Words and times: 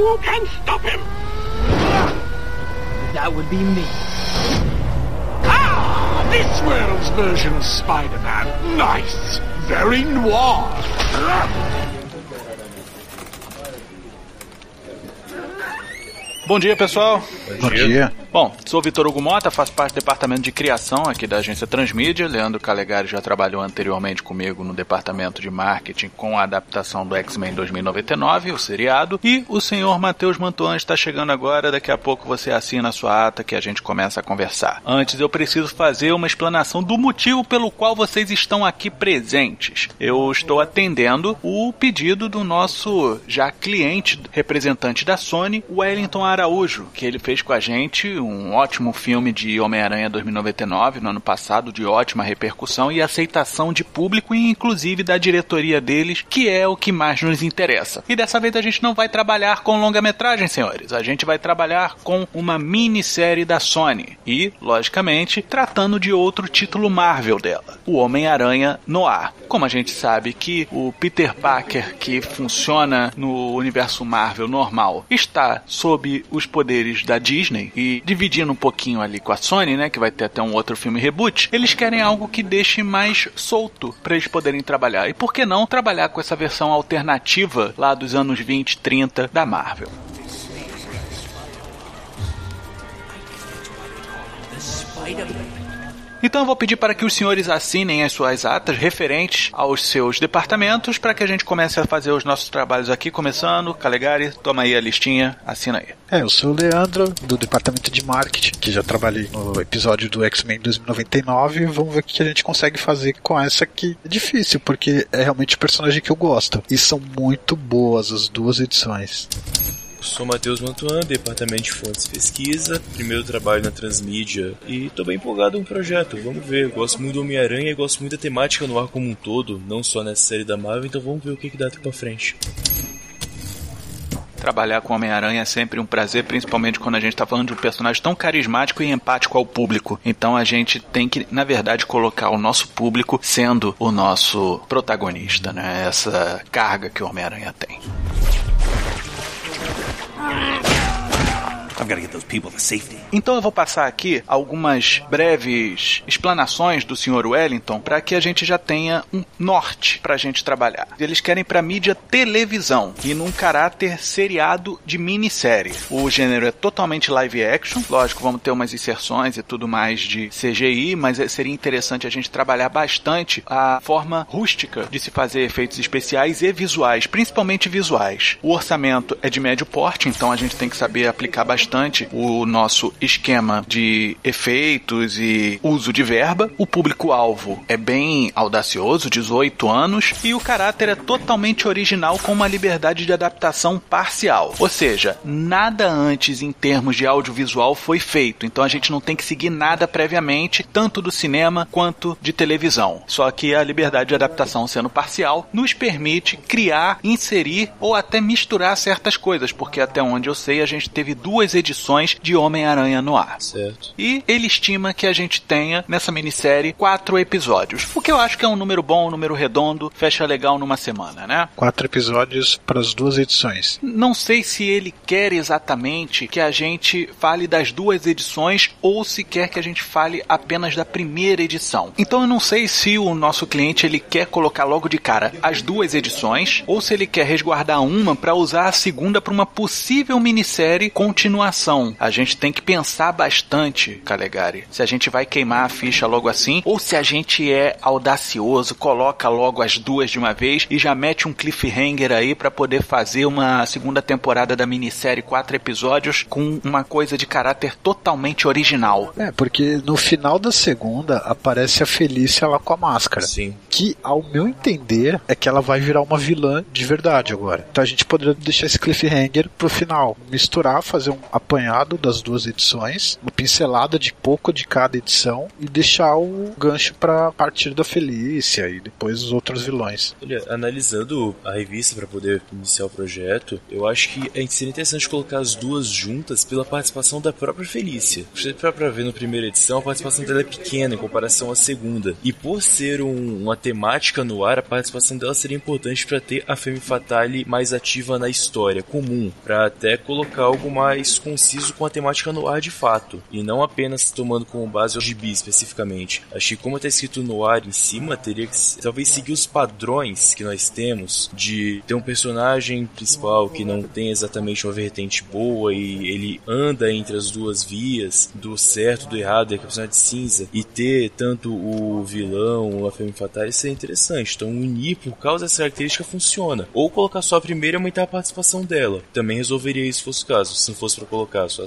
Who 0.00 0.18
can 0.18 0.46
stop 0.62 0.80
him? 0.80 1.00
That 3.12 3.32
would 3.34 3.48
be 3.50 3.58
me. 3.58 3.84
Ah, 5.44 6.24
this 6.30 6.62
world's 6.62 7.08
version 7.10 7.54
of 7.56 7.64
Spider-Man. 7.64 8.76
Nice. 8.76 9.40
Very 9.68 10.04
noir. 10.04 10.72
Bom 16.48 16.58
dia, 16.58 16.74
pessoal. 16.74 17.22
Bom 17.60 17.70
dia. 17.70 18.10
Bom, 18.10 18.19
sou 18.64 18.80
Vitor 18.80 19.08
Hugo 19.08 19.20
Mota, 19.20 19.50
faço 19.50 19.72
parte 19.72 19.92
do 19.92 19.96
departamento 19.96 20.42
de 20.42 20.52
criação 20.52 21.02
aqui 21.08 21.26
da 21.26 21.38
agência 21.38 21.66
Transmídia. 21.66 22.28
Leandro 22.28 22.60
Calegari 22.60 23.08
já 23.08 23.20
trabalhou 23.20 23.60
anteriormente 23.60 24.22
comigo 24.22 24.62
no 24.62 24.72
departamento 24.72 25.42
de 25.42 25.50
marketing 25.50 26.10
com 26.16 26.38
a 26.38 26.44
adaptação 26.44 27.04
do 27.04 27.16
X-Men 27.16 27.54
2099, 27.54 28.52
o 28.52 28.58
seriado. 28.58 29.18
E 29.24 29.44
o 29.48 29.60
senhor 29.60 29.98
Matheus 29.98 30.38
Mantuan 30.38 30.76
está 30.76 30.96
chegando 30.96 31.32
agora. 31.32 31.72
Daqui 31.72 31.90
a 31.90 31.98
pouco 31.98 32.28
você 32.28 32.52
assina 32.52 32.90
a 32.90 32.92
sua 32.92 33.26
ata 33.26 33.42
que 33.42 33.56
a 33.56 33.60
gente 33.60 33.82
começa 33.82 34.20
a 34.20 34.22
conversar. 34.22 34.80
Antes, 34.86 35.18
eu 35.18 35.28
preciso 35.28 35.74
fazer 35.74 36.12
uma 36.12 36.28
explanação 36.28 36.84
do 36.84 36.96
motivo 36.96 37.42
pelo 37.42 37.68
qual 37.68 37.96
vocês 37.96 38.30
estão 38.30 38.64
aqui 38.64 38.90
presentes. 38.90 39.88
Eu 39.98 40.30
estou 40.30 40.60
atendendo 40.60 41.36
o 41.42 41.72
pedido 41.72 42.28
do 42.28 42.44
nosso 42.44 43.20
já 43.26 43.50
cliente, 43.50 44.20
representante 44.30 45.04
da 45.04 45.16
Sony, 45.16 45.64
Wellington 45.68 46.24
Araújo, 46.24 46.86
que 46.94 47.04
ele 47.04 47.18
fez 47.18 47.42
com 47.42 47.52
a 47.52 47.58
gente 47.58 48.19
um 48.20 48.54
ótimo 48.54 48.92
filme 48.92 49.32
de 49.32 49.60
Homem-Aranha 49.60 50.10
2099 50.10 51.00
no 51.00 51.10
ano 51.10 51.20
passado, 51.20 51.72
de 51.72 51.84
ótima 51.84 52.22
repercussão 52.22 52.92
e 52.92 53.00
aceitação 53.00 53.72
de 53.72 53.82
público 53.82 54.34
e 54.34 54.50
inclusive 54.50 55.02
da 55.02 55.18
diretoria 55.18 55.80
deles, 55.80 56.24
que 56.28 56.48
é 56.48 56.66
o 56.66 56.76
que 56.76 56.92
mais 56.92 57.22
nos 57.22 57.42
interessa. 57.42 58.04
E 58.08 58.16
dessa 58.16 58.40
vez 58.40 58.54
a 58.56 58.62
gente 58.62 58.82
não 58.82 58.94
vai 58.94 59.08
trabalhar 59.08 59.62
com 59.62 59.80
longa-metragem, 59.80 60.48
senhores. 60.48 60.92
A 60.92 61.02
gente 61.02 61.24
vai 61.24 61.38
trabalhar 61.38 61.96
com 62.02 62.26
uma 62.32 62.58
minissérie 62.58 63.44
da 63.44 63.60
Sony 63.60 64.18
e, 64.26 64.52
logicamente, 64.60 65.42
tratando 65.42 65.98
de 65.98 66.12
outro 66.12 66.48
título 66.48 66.90
Marvel 66.90 67.38
dela, 67.38 67.78
o 67.86 67.96
Homem-Aranha 67.96 68.78
Noir. 68.86 69.32
Como 69.48 69.64
a 69.64 69.68
gente 69.68 69.90
sabe 69.90 70.32
que 70.32 70.68
o 70.70 70.92
Peter 70.98 71.34
Parker, 71.34 71.96
que 71.96 72.20
funciona 72.20 73.12
no 73.16 73.54
universo 73.54 74.04
Marvel 74.04 74.48
normal, 74.48 75.04
está 75.10 75.62
sob 75.66 76.24
os 76.30 76.46
poderes 76.46 77.04
da 77.04 77.18
Disney 77.18 77.72
e 77.74 78.02
dividindo 78.10 78.50
um 78.50 78.56
pouquinho 78.56 79.00
ali 79.00 79.20
com 79.20 79.30
a 79.30 79.36
Sony, 79.36 79.76
né, 79.76 79.88
que 79.88 80.00
vai 80.00 80.10
ter 80.10 80.24
até 80.24 80.42
um 80.42 80.52
outro 80.52 80.76
filme 80.76 80.98
reboot, 80.98 81.48
eles 81.52 81.74
querem 81.74 82.00
algo 82.00 82.26
que 82.26 82.42
deixe 82.42 82.82
mais 82.82 83.28
solto 83.36 83.94
para 84.02 84.14
eles 84.14 84.26
poderem 84.26 84.60
trabalhar. 84.60 85.08
E 85.08 85.14
por 85.14 85.32
que 85.32 85.46
não 85.46 85.64
trabalhar 85.64 86.08
com 86.08 86.20
essa 86.20 86.34
versão 86.34 86.72
alternativa 86.72 87.72
lá 87.78 87.94
dos 87.94 88.12
anos 88.12 88.40
20, 88.40 88.78
30 88.78 89.30
da 89.32 89.46
Marvel? 89.46 89.88
Então 96.22 96.42
eu 96.42 96.46
vou 96.46 96.56
pedir 96.56 96.76
para 96.76 96.94
que 96.94 97.04
os 97.04 97.14
senhores 97.14 97.48
assinem 97.48 98.04
as 98.04 98.12
suas 98.12 98.44
atas 98.44 98.76
referentes 98.76 99.50
aos 99.52 99.86
seus 99.86 100.20
departamentos 100.20 100.98
para 100.98 101.14
que 101.14 101.22
a 101.22 101.26
gente 101.26 101.44
comece 101.44 101.80
a 101.80 101.86
fazer 101.86 102.12
os 102.12 102.24
nossos 102.24 102.50
trabalhos 102.50 102.90
aqui, 102.90 103.10
começando. 103.10 103.72
Calegari, 103.72 104.30
toma 104.42 104.62
aí 104.62 104.74
a 104.74 104.80
listinha, 104.80 105.36
assina 105.46 105.78
aí. 105.78 105.88
É, 106.10 106.22
eu 106.22 106.28
sou 106.28 106.52
o 106.52 106.54
Leandro, 106.54 107.08
do 107.22 107.38
departamento 107.38 107.90
de 107.90 108.04
marketing, 108.04 108.58
que 108.58 108.72
já 108.72 108.82
trabalhei 108.82 109.28
no 109.32 109.60
episódio 109.60 110.10
do 110.10 110.24
X-Men 110.24 110.60
2099. 110.60 111.66
Vamos 111.66 111.94
ver 111.94 112.00
o 112.00 112.02
que 112.02 112.22
a 112.22 112.26
gente 112.26 112.44
consegue 112.44 112.78
fazer 112.78 113.14
com 113.22 113.40
essa 113.40 113.64
que 113.64 113.96
é 114.04 114.08
difícil, 114.08 114.60
porque 114.60 115.06
é 115.12 115.22
realmente 115.22 115.54
o 115.54 115.58
personagem 115.58 116.02
que 116.02 116.10
eu 116.10 116.16
gosto. 116.16 116.62
E 116.70 116.76
são 116.76 117.00
muito 117.16 117.56
boas 117.56 118.12
as 118.12 118.28
duas 118.28 118.60
edições. 118.60 119.28
Sou 120.00 120.24
Matheus 120.24 120.60
Mantuan, 120.60 121.00
departamento 121.00 121.64
de 121.64 121.72
fontes 121.72 122.06
e 122.06 122.10
pesquisa, 122.10 122.80
primeiro 122.94 123.22
trabalho 123.22 123.62
na 123.62 123.70
Transmídia 123.70 124.54
e 124.66 124.88
tô 124.90 125.04
bem 125.04 125.16
empolgado 125.16 125.58
com 125.58 125.62
o 125.62 125.66
projeto, 125.66 126.16
vamos 126.22 126.44
ver. 126.44 126.70
Gosto 126.70 127.00
muito 127.00 127.14
do 127.14 127.20
Homem-Aranha 127.20 127.70
e 127.70 127.74
gosto 127.74 128.00
muito 128.00 128.16
da 128.16 128.18
temática 128.18 128.66
no 128.66 128.78
ar 128.78 128.88
como 128.88 129.08
um 129.08 129.14
todo, 129.14 129.62
não 129.68 129.82
só 129.82 130.02
nessa 130.02 130.22
série 130.22 130.44
da 130.44 130.56
Marvel, 130.56 130.86
então 130.86 131.00
vamos 131.00 131.22
ver 131.22 131.32
o 131.32 131.36
que, 131.36 131.50
que 131.50 131.56
dá 131.56 131.66
daqui 131.66 131.80
pra 131.80 131.92
frente. 131.92 132.34
Trabalhar 134.36 134.80
com 134.80 134.94
Homem-Aranha 134.94 135.42
é 135.42 135.44
sempre 135.44 135.78
um 135.78 135.84
prazer, 135.84 136.24
principalmente 136.24 136.80
quando 136.80 136.94
a 136.94 137.00
gente 137.00 137.12
está 137.12 137.26
falando 137.26 137.48
de 137.48 137.52
um 137.52 137.56
personagem 137.56 138.02
tão 138.02 138.14
carismático 138.14 138.82
e 138.82 138.90
empático 138.90 139.36
ao 139.36 139.44
público. 139.44 140.00
Então 140.02 140.34
a 140.34 140.44
gente 140.44 140.80
tem 140.80 141.10
que, 141.10 141.26
na 141.30 141.44
verdade, 141.44 141.84
colocar 141.84 142.30
o 142.30 142.38
nosso 142.38 142.68
público 142.68 143.20
sendo 143.22 143.76
o 143.78 143.92
nosso 143.92 144.62
protagonista, 144.66 145.52
né? 145.52 145.84
Essa 145.86 146.42
carga 146.50 146.88
que 146.88 147.02
o 147.02 147.06
Homem-Aranha 147.06 147.54
tem. 147.58 147.78
I've 150.22 150.69
Então 153.12 153.34
eu 153.36 153.40
vou 153.40 153.50
passar 153.50 153.86
aqui 153.86 154.22
algumas 154.26 155.02
breves 155.10 156.02
explanações 156.06 156.84
do 156.84 156.94
Sr. 156.94 157.26
Wellington 157.26 157.80
para 157.80 158.00
que 158.00 158.14
a 158.14 158.20
gente 158.20 158.44
já 158.44 158.58
tenha 158.58 159.02
um 159.12 159.24
norte 159.38 159.98
para 160.00 160.14
a 160.14 160.18
gente 160.18 160.44
trabalhar. 160.44 160.88
Eles 160.98 161.20
querem 161.20 161.42
para 161.42 161.62
mídia 161.62 161.94
televisão 161.94 162.94
e 163.02 163.14
num 163.14 163.32
caráter 163.32 163.98
seriado 163.98 164.78
de 164.84 164.98
minissérie. 164.98 165.72
O 165.88 166.10
gênero 166.10 166.46
é 166.46 166.52
totalmente 166.52 167.10
live 167.10 167.42
action, 167.42 167.82
lógico, 167.88 168.22
vamos 168.22 168.42
ter 168.42 168.50
umas 168.50 168.74
inserções 168.74 169.36
e 169.36 169.42
tudo 169.42 169.66
mais 169.66 170.00
de 170.00 170.28
CGI, 170.28 170.94
mas 170.96 171.18
seria 171.32 171.52
interessante 171.52 172.06
a 172.06 172.10
gente 172.10 172.30
trabalhar 172.30 172.68
bastante 172.68 173.42
a 173.46 173.80
forma 173.82 174.26
rústica 174.28 174.86
de 174.90 175.00
se 175.00 175.10
fazer 175.10 175.40
efeitos 175.40 175.78
especiais 175.78 176.42
e 176.42 176.52
visuais, 176.52 177.06
principalmente 177.06 177.68
visuais. 177.68 178.36
O 178.42 178.52
orçamento 178.52 179.16
é 179.22 179.30
de 179.30 179.40
médio 179.40 179.64
porte, 179.64 180.08
então 180.08 180.30
a 180.30 180.36
gente 180.36 180.56
tem 180.56 180.68
que 180.68 180.76
saber 180.76 181.06
aplicar 181.06 181.44
bastante 181.44 181.69
o 182.12 182.44
nosso 182.46 182.92
esquema 183.00 183.64
de 183.66 184.16
efeitos 184.22 185.18
e 185.18 185.58
uso 185.62 185.92
de 185.92 186.02
verba. 186.02 186.50
O 186.58 186.66
público-alvo 186.66 187.62
é 187.68 187.76
bem 187.76 188.30
audacioso, 188.34 189.10
18 189.10 189.68
anos, 189.68 190.14
e 190.24 190.34
o 190.34 190.40
caráter 190.40 190.88
é 190.90 190.94
totalmente 190.94 191.68
original 191.68 192.18
com 192.18 192.32
uma 192.32 192.48
liberdade 192.48 193.06
de 193.06 193.12
adaptação 193.12 193.78
parcial. 193.78 194.54
Ou 194.58 194.68
seja, 194.68 195.18
nada 195.24 195.88
antes 195.88 196.42
em 196.42 196.52
termos 196.52 196.96
de 196.96 197.06
audiovisual 197.06 197.74
foi 197.74 197.98
feito, 197.98 198.44
então 198.44 198.64
a 198.64 198.68
gente 198.68 198.90
não 198.90 199.00
tem 199.00 199.16
que 199.16 199.24
seguir 199.24 199.50
nada 199.50 199.86
previamente, 199.86 200.62
tanto 200.62 201.00
do 201.00 201.10
cinema 201.10 201.68
quanto 201.70 202.16
de 202.20 202.32
televisão. 202.32 203.02
Só 203.06 203.30
que 203.30 203.54
a 203.54 203.62
liberdade 203.62 204.08
de 204.08 204.14
adaptação 204.14 204.66
sendo 204.66 204.88
parcial 204.88 205.48
nos 205.52 205.72
permite 205.72 206.36
criar, 206.36 206.98
inserir 207.02 207.70
ou 207.80 207.94
até 207.94 208.20
misturar 208.20 208.76
certas 208.76 209.16
coisas, 209.16 209.52
porque 209.52 209.80
até 209.80 210.02
onde 210.02 210.28
eu 210.28 210.34
sei 210.34 210.60
a 210.62 210.66
gente 210.66 210.90
teve 210.90 211.14
duas 211.14 211.54
edições 211.60 212.16
de 212.20 212.34
Homem-Aranha 212.34 213.00
no 213.00 213.16
ar. 213.16 213.40
Certo. 213.40 213.94
E 213.98 214.24
ele 214.26 214.46
estima 214.46 214.92
que 214.92 215.06
a 215.06 215.12
gente 215.12 215.40
tenha 215.40 215.84
nessa 215.86 216.10
minissérie 216.10 216.72
quatro 216.72 217.18
episódios. 217.18 217.86
O 217.94 218.00
que 218.00 218.10
eu 218.10 218.18
acho 218.18 218.36
que 218.36 218.44
é 218.44 218.48
um 218.48 218.56
número 218.56 218.82
bom, 218.82 219.06
um 219.06 219.10
número 219.10 219.34
redondo, 219.34 219.92
fecha 219.94 220.26
legal 220.26 220.58
numa 220.58 220.76
semana, 220.76 221.26
né? 221.26 221.48
Quatro 221.54 221.86
episódios 221.86 222.58
para 222.66 222.80
as 222.80 222.94
duas 222.94 223.18
edições. 223.18 223.78
Não 223.82 224.14
sei 224.14 224.42
se 224.42 224.64
ele 224.64 224.92
quer 225.06 225.32
exatamente 225.32 226.26
que 226.26 226.40
a 226.40 226.50
gente 226.50 227.08
fale 227.18 227.46
das 227.46 227.70
duas 227.72 228.06
edições 228.06 228.70
ou 228.82 229.04
se 229.04 229.22
quer 229.22 229.48
que 229.48 229.58
a 229.58 229.62
gente 229.62 229.82
fale 229.82 230.22
apenas 230.28 230.74
da 230.74 230.84
primeira 230.84 231.42
edição. 231.42 231.92
Então 231.98 232.22
eu 232.22 232.26
não 232.26 232.40
sei 232.40 232.66
se 232.66 232.98
o 232.98 233.14
nosso 233.14 233.46
cliente 233.46 233.86
ele 233.86 234.00
quer 234.00 234.26
colocar 234.26 234.64
logo 234.64 234.88
de 234.88 234.98
cara 234.98 235.32
as 235.42 235.62
duas 235.62 235.94
edições 235.94 236.64
ou 236.66 236.80
se 236.80 236.94
ele 236.94 237.06
quer 237.06 237.26
resguardar 237.26 237.82
uma 237.82 238.16
para 238.16 238.34
usar 238.34 238.68
a 238.68 238.72
segunda 238.72 239.20
para 239.20 239.32
uma 239.32 239.46
possível 239.46 240.18
minissérie 240.18 240.90
continuação 240.90 241.49
continuação. 241.50 241.94
A 241.98 242.10
gente 242.10 242.36
tem 242.36 242.52
que 242.52 242.62
pensar 242.62 243.12
bastante, 243.12 244.00
Calegari, 244.04 244.64
se 244.70 244.82
a 244.82 244.86
gente 244.86 245.10
vai 245.10 245.26
queimar 245.26 245.64
a 245.64 245.68
ficha 245.68 246.06
logo 246.06 246.28
assim 246.28 246.62
ou 246.64 246.78
se 246.78 246.96
a 246.96 247.02
gente 247.02 247.50
é 247.50 247.76
audacioso, 247.82 248.74
coloca 248.74 249.28
logo 249.28 249.62
as 249.62 249.78
duas 249.78 250.10
de 250.10 250.18
uma 250.18 250.32
vez 250.32 250.66
e 250.70 250.78
já 250.78 250.94
mete 250.94 251.26
um 251.26 251.32
cliffhanger 251.32 252.12
aí 252.12 252.34
para 252.34 252.50
poder 252.50 252.82
fazer 252.82 253.26
uma 253.26 253.66
segunda 253.66 254.00
temporada 254.00 254.56
da 254.56 254.66
minissérie 254.66 255.22
quatro 255.22 255.56
episódios 255.56 256.24
com 256.28 256.60
uma 256.64 256.84
coisa 256.84 257.18
de 257.18 257.26
caráter 257.26 257.74
totalmente 257.76 258.46
original. 258.46 259.12
É, 259.16 259.32
porque 259.32 259.80
no 259.84 259.96
final 259.96 260.38
da 260.38 260.52
segunda 260.52 261.18
aparece 261.18 261.82
a 261.82 261.86
Felícia 261.86 262.46
lá 262.46 262.58
com 262.58 262.74
a 262.74 262.76
máscara. 262.76 263.26
Sim. 263.26 263.54
Que, 263.68 263.96
ao 264.02 264.22
meu 264.22 264.46
entender, 264.46 265.20
é 265.26 265.34
que 265.34 265.48
ela 265.48 265.60
vai 265.60 265.80
virar 265.80 266.02
uma 266.02 266.16
vilã 266.16 266.64
de 266.72 266.84
verdade 266.84 267.32
agora. 267.32 267.66
Então 267.70 267.82
a 267.82 267.86
gente 267.86 268.04
poderia 268.04 268.34
deixar 268.34 268.66
esse 268.66 268.78
cliffhanger 268.78 269.48
pro 269.58 269.68
final. 269.68 270.16
Misturar, 270.30 270.82
fazer 270.82 271.10
um 271.10 271.18
apanhado 271.32 271.96
das 271.96 272.22
duas 272.22 272.46
edições, 272.46 273.18
uma 273.22 273.30
pincelada 273.30 273.98
de 273.98 274.12
pouco 274.12 274.52
de 274.52 274.66
cada 274.66 274.96
edição 274.96 275.48
e 275.58 275.66
deixar 275.66 276.16
o 276.16 276.52
gancho 276.58 276.94
pra 276.94 277.32
partir 277.32 277.74
da 277.74 277.84
Felícia 277.84 278.68
e 278.68 278.80
depois 278.80 279.22
os 279.22 279.32
outros 279.32 279.62
vilões. 279.62 280.14
Olha, 280.22 280.42
analisando 280.48 281.34
a 281.44 281.52
revista 281.52 281.94
para 281.94 282.06
poder 282.06 282.42
iniciar 282.52 282.86
o 282.86 282.90
projeto, 282.90 283.60
eu 283.70 283.86
acho 283.86 284.08
que 284.10 284.30
é 284.34 284.50
seria 284.50 284.70
interessante 284.70 285.08
colocar 285.08 285.38
as 285.38 285.54
duas 285.54 285.86
juntas 285.86 286.44
pela 286.44 286.64
participação 286.64 287.20
da 287.20 287.32
própria 287.32 287.66
Felícia. 287.66 288.24
Você 288.34 288.52
para 288.52 288.90
ver 288.90 289.04
na 289.04 289.12
primeira 289.12 289.46
edição, 289.46 289.78
a 289.78 289.82
participação 289.82 290.24
dela 290.24 290.40
é 290.40 290.44
pequena 290.44 290.94
em 290.94 290.98
comparação 290.98 291.50
à 291.50 291.54
segunda. 291.54 292.14
E 292.22 292.32
por 292.32 292.62
ser 292.62 293.00
um, 293.00 293.42
uma 293.42 293.56
temática 293.56 294.24
no 294.24 294.44
ar, 294.44 294.58
a 294.58 294.62
participação 294.62 295.16
dela 295.16 295.34
seria 295.34 295.56
importante 295.56 296.06
para 296.06 296.20
ter 296.20 296.44
a 296.46 296.56
Femme 296.56 296.80
Fatale 296.80 297.44
mais 297.46 297.72
ativa 297.72 298.18
na 298.18 298.28
história 298.28 298.82
comum, 298.82 299.30
para 299.44 299.66
até 299.66 299.96
colocar 299.96 300.42
algo 300.42 300.70
mais 300.70 301.18
conciso 301.20 301.74
com 301.74 301.86
a 301.86 301.90
temática 301.90 302.32
no 302.32 302.48
ar 302.48 302.60
de 302.60 302.70
fato, 302.70 303.22
e 303.30 303.42
não 303.42 303.62
apenas 303.62 304.10
tomando 304.10 304.46
como 304.46 304.66
base 304.66 304.98
o 304.98 305.00
gibi 305.00 305.30
especificamente. 305.30 306.22
Acho 306.32 306.48
que 306.48 306.56
como 306.56 306.76
está 306.76 306.88
escrito 306.88 307.22
no 307.22 307.44
ar 307.44 307.66
em 307.66 307.72
cima, 307.72 308.16
teria 308.16 308.46
que 308.46 308.56
talvez 308.80 309.08
seguir 309.08 309.32
os 309.32 309.46
padrões 309.46 310.34
que 310.34 310.44
nós 310.44 310.68
temos 310.68 311.30
de 311.32 311.82
ter 311.86 311.94
um 311.94 312.00
personagem 312.00 312.86
principal 312.86 313.48
que 313.48 313.64
não 313.64 313.82
tem 313.82 314.10
exatamente 314.10 314.66
uma 314.66 314.72
vertente 314.72 315.22
boa 315.22 315.72
e 315.74 316.08
ele 316.08 316.40
anda 316.46 316.92
entre 316.92 317.16
as 317.16 317.30
duas 317.30 317.62
vias 317.62 318.30
do 318.34 318.56
certo, 318.56 319.08
do 319.08 319.16
errado, 319.16 319.52
e 319.52 319.56
a 319.56 319.58
personagem 319.58 319.90
de 319.90 319.96
cinza, 319.96 320.48
e 320.52 320.64
ter 320.64 321.10
tanto 321.10 321.52
o 321.52 322.02
vilão, 322.04 322.86
a 322.86 322.92
Femme 322.92 323.12
Fatale, 323.12 323.50
isso 323.50 323.66
é 323.66 323.70
interessante. 323.70 324.34
Então 324.36 324.48
unir 324.48 324.96
por 324.96 325.12
causa 325.16 325.44
dessa 325.44 325.58
característica 325.58 326.04
funciona. 326.04 326.68
Ou 326.72 326.90
colocar 326.90 327.22
só 327.22 327.36
a 327.36 327.40
primeira 327.40 327.76
e 327.76 327.78
aumentar 327.78 328.02
a 328.02 328.06
participação 328.06 328.62
dela. 328.64 329.02
Também 329.12 329.36
resolveria 329.36 329.84
isso 329.84 330.00
se 330.00 330.04
fosse 330.04 330.24
o 330.24 330.26
caso, 330.26 330.54
se 330.54 330.68
não 330.70 330.76
fosse 330.76 330.96
para 330.96 331.06
colocar 331.10 331.48
só 331.48 331.64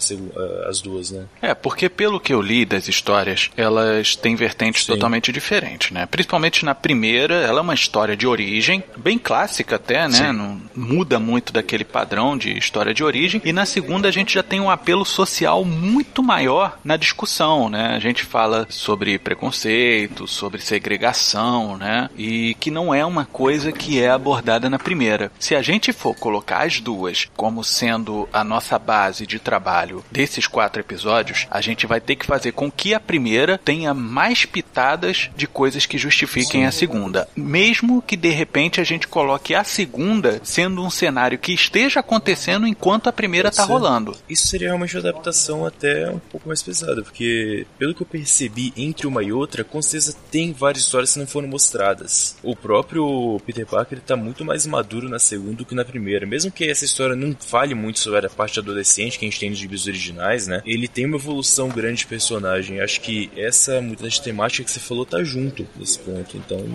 as 0.68 0.82
duas, 0.82 1.12
né? 1.12 1.26
É, 1.42 1.54
porque 1.54 1.90
pelo 1.90 2.20
que 2.20 2.34
eu 2.34 2.42
li 2.42 2.66
das 2.66 2.88
histórias, 2.88 3.52
elas 3.56 4.16
têm 4.16 4.36
vertentes 4.36 4.86
Sim. 4.86 4.94
totalmente 4.94 5.32
diferentes, 5.32 5.92
né? 5.92 6.06
Principalmente 6.06 6.66
na 6.66 6.74
primeira, 6.74 7.36
ela 7.36 7.60
é 7.60 7.62
uma 7.62 7.74
história 7.74 8.16
de 8.16 8.26
origem, 8.26 8.84
bem 8.98 9.20
clássica 9.20 9.76
até, 9.76 10.08
né? 10.08 10.32
Não 10.32 10.62
muda 10.76 11.20
muito 11.20 11.54
daquele 11.54 11.84
padrão 11.84 12.38
de 12.38 12.58
história 12.58 12.94
de 12.94 13.04
origem. 13.04 13.42
E 13.44 13.54
na 13.54 13.66
segunda 13.66 14.08
a 14.08 14.12
gente 14.12 14.34
já 14.34 14.44
tem 14.44 14.60
um 14.60 14.70
apelo 14.70 15.06
social 15.06 15.64
muito 15.64 16.22
maior 16.22 16.80
na 16.84 16.98
discussão, 16.98 17.70
né? 17.70 17.96
A 17.96 18.00
gente 18.00 18.24
fala 18.24 18.66
sobre 18.70 19.18
preconceito, 19.18 20.28
sobre 20.28 20.62
segregação, 20.62 21.78
né? 21.78 22.10
E 22.18 22.56
que 22.56 22.72
não 22.72 22.94
é 22.94 23.06
uma 23.06 23.26
coisa 23.26 23.72
que 23.72 24.02
é 24.02 24.10
abordada 24.10 24.70
na 24.70 24.80
primeira. 24.80 25.32
Se 25.40 25.56
a 25.56 25.62
gente 25.62 25.94
for 25.94 26.16
colocar 26.16 26.66
as 26.66 26.80
duas 26.80 27.28
como 27.36 27.64
sendo 27.64 28.28
a 28.32 28.44
nossa 28.44 28.78
base 28.78 29.26
de 29.26 29.40
trabalho 29.40 30.04
desses 30.12 30.48
quatro 30.48 30.82
episódios, 30.82 31.48
a 31.50 31.62
gente 31.62 31.86
vai 31.86 32.02
ter 32.02 32.16
que 32.16 32.26
fazer 32.26 32.52
com 32.52 32.72
que 32.72 32.94
a 32.94 33.00
primeira 33.00 33.58
tenha 33.58 33.94
mais 33.94 34.46
pitadas 34.46 35.30
de 35.36 35.48
coisas 35.48 35.86
que 35.86 35.98
justifiquem 35.98 36.66
a 36.66 36.72
segunda. 36.72 37.28
Mesmo 37.36 38.02
que 38.02 38.18
de 38.18 38.30
repente 38.30 38.82
a 38.82 38.84
gente 38.84 39.08
coloque 39.08 39.54
a 39.56 39.64
segunda 39.64 40.42
sendo 40.44 40.63
um 40.68 40.90
cenário 40.90 41.38
que 41.38 41.54
esteja 41.54 42.00
acontecendo 42.00 42.68
enquanto 42.68 43.08
a 43.08 43.14
primeira 43.14 43.50
está 43.50 43.64
rolando. 43.64 44.16
Isso 44.30 44.48
seria 44.48 44.68
realmente 44.68 44.96
uma 44.96 45.10
adaptação 45.10 45.66
até 45.66 46.10
um 46.10 46.20
pouco 46.20 46.48
mais 46.48 46.62
pesada, 46.62 47.02
porque 47.02 47.66
pelo 47.78 47.94
que 47.94 48.02
eu 48.02 48.08
percebi 48.08 48.74
entre 48.76 49.08
uma 49.08 49.24
e 49.24 49.32
outra, 49.32 49.64
com 49.64 49.82
certeza 49.82 50.16
tem 50.32 50.52
várias 50.54 50.84
histórias 50.84 51.14
que 51.14 51.20
não 51.20 51.28
foram 51.28 51.48
mostradas. 51.48 52.36
O 52.44 52.56
próprio 52.56 53.40
Peter 53.46 53.66
Parker 53.66 54.00
está 54.00 54.16
muito 54.16 54.44
mais 54.46 54.66
maduro 54.66 55.10
na 55.10 55.20
segunda 55.20 55.54
do 55.54 55.66
que 55.66 55.76
na 55.76 55.86
primeira. 55.86 56.26
Mesmo 56.26 56.52
que 56.52 56.70
essa 56.70 56.86
história 56.86 57.16
não 57.16 57.36
fale 57.40 57.76
muito 57.76 58.00
sobre 58.00 58.26
a 58.26 58.30
parte 58.30 58.60
adolescente 58.60 59.20
que 59.20 59.26
a 59.26 59.30
gente 59.30 59.40
tem 59.40 59.50
nos 59.50 59.60
gibis 59.60 59.88
originais, 59.88 60.48
né? 60.48 60.62
Ele 60.66 60.88
tem 60.88 61.06
uma 61.06 61.18
evolução 61.18 61.70
grande 61.70 62.00
de 62.00 62.08
personagem. 62.08 62.80
Acho 62.80 63.02
que 63.02 63.32
essa 63.36 63.82
mudança 63.82 64.10
de 64.10 64.22
temática 64.22 64.64
que 64.64 64.72
você 64.72 64.80
falou 64.80 65.06
tá 65.06 65.24
junto 65.24 65.68
nesse 65.76 66.00
ponto. 66.00 66.38
Então, 66.38 66.66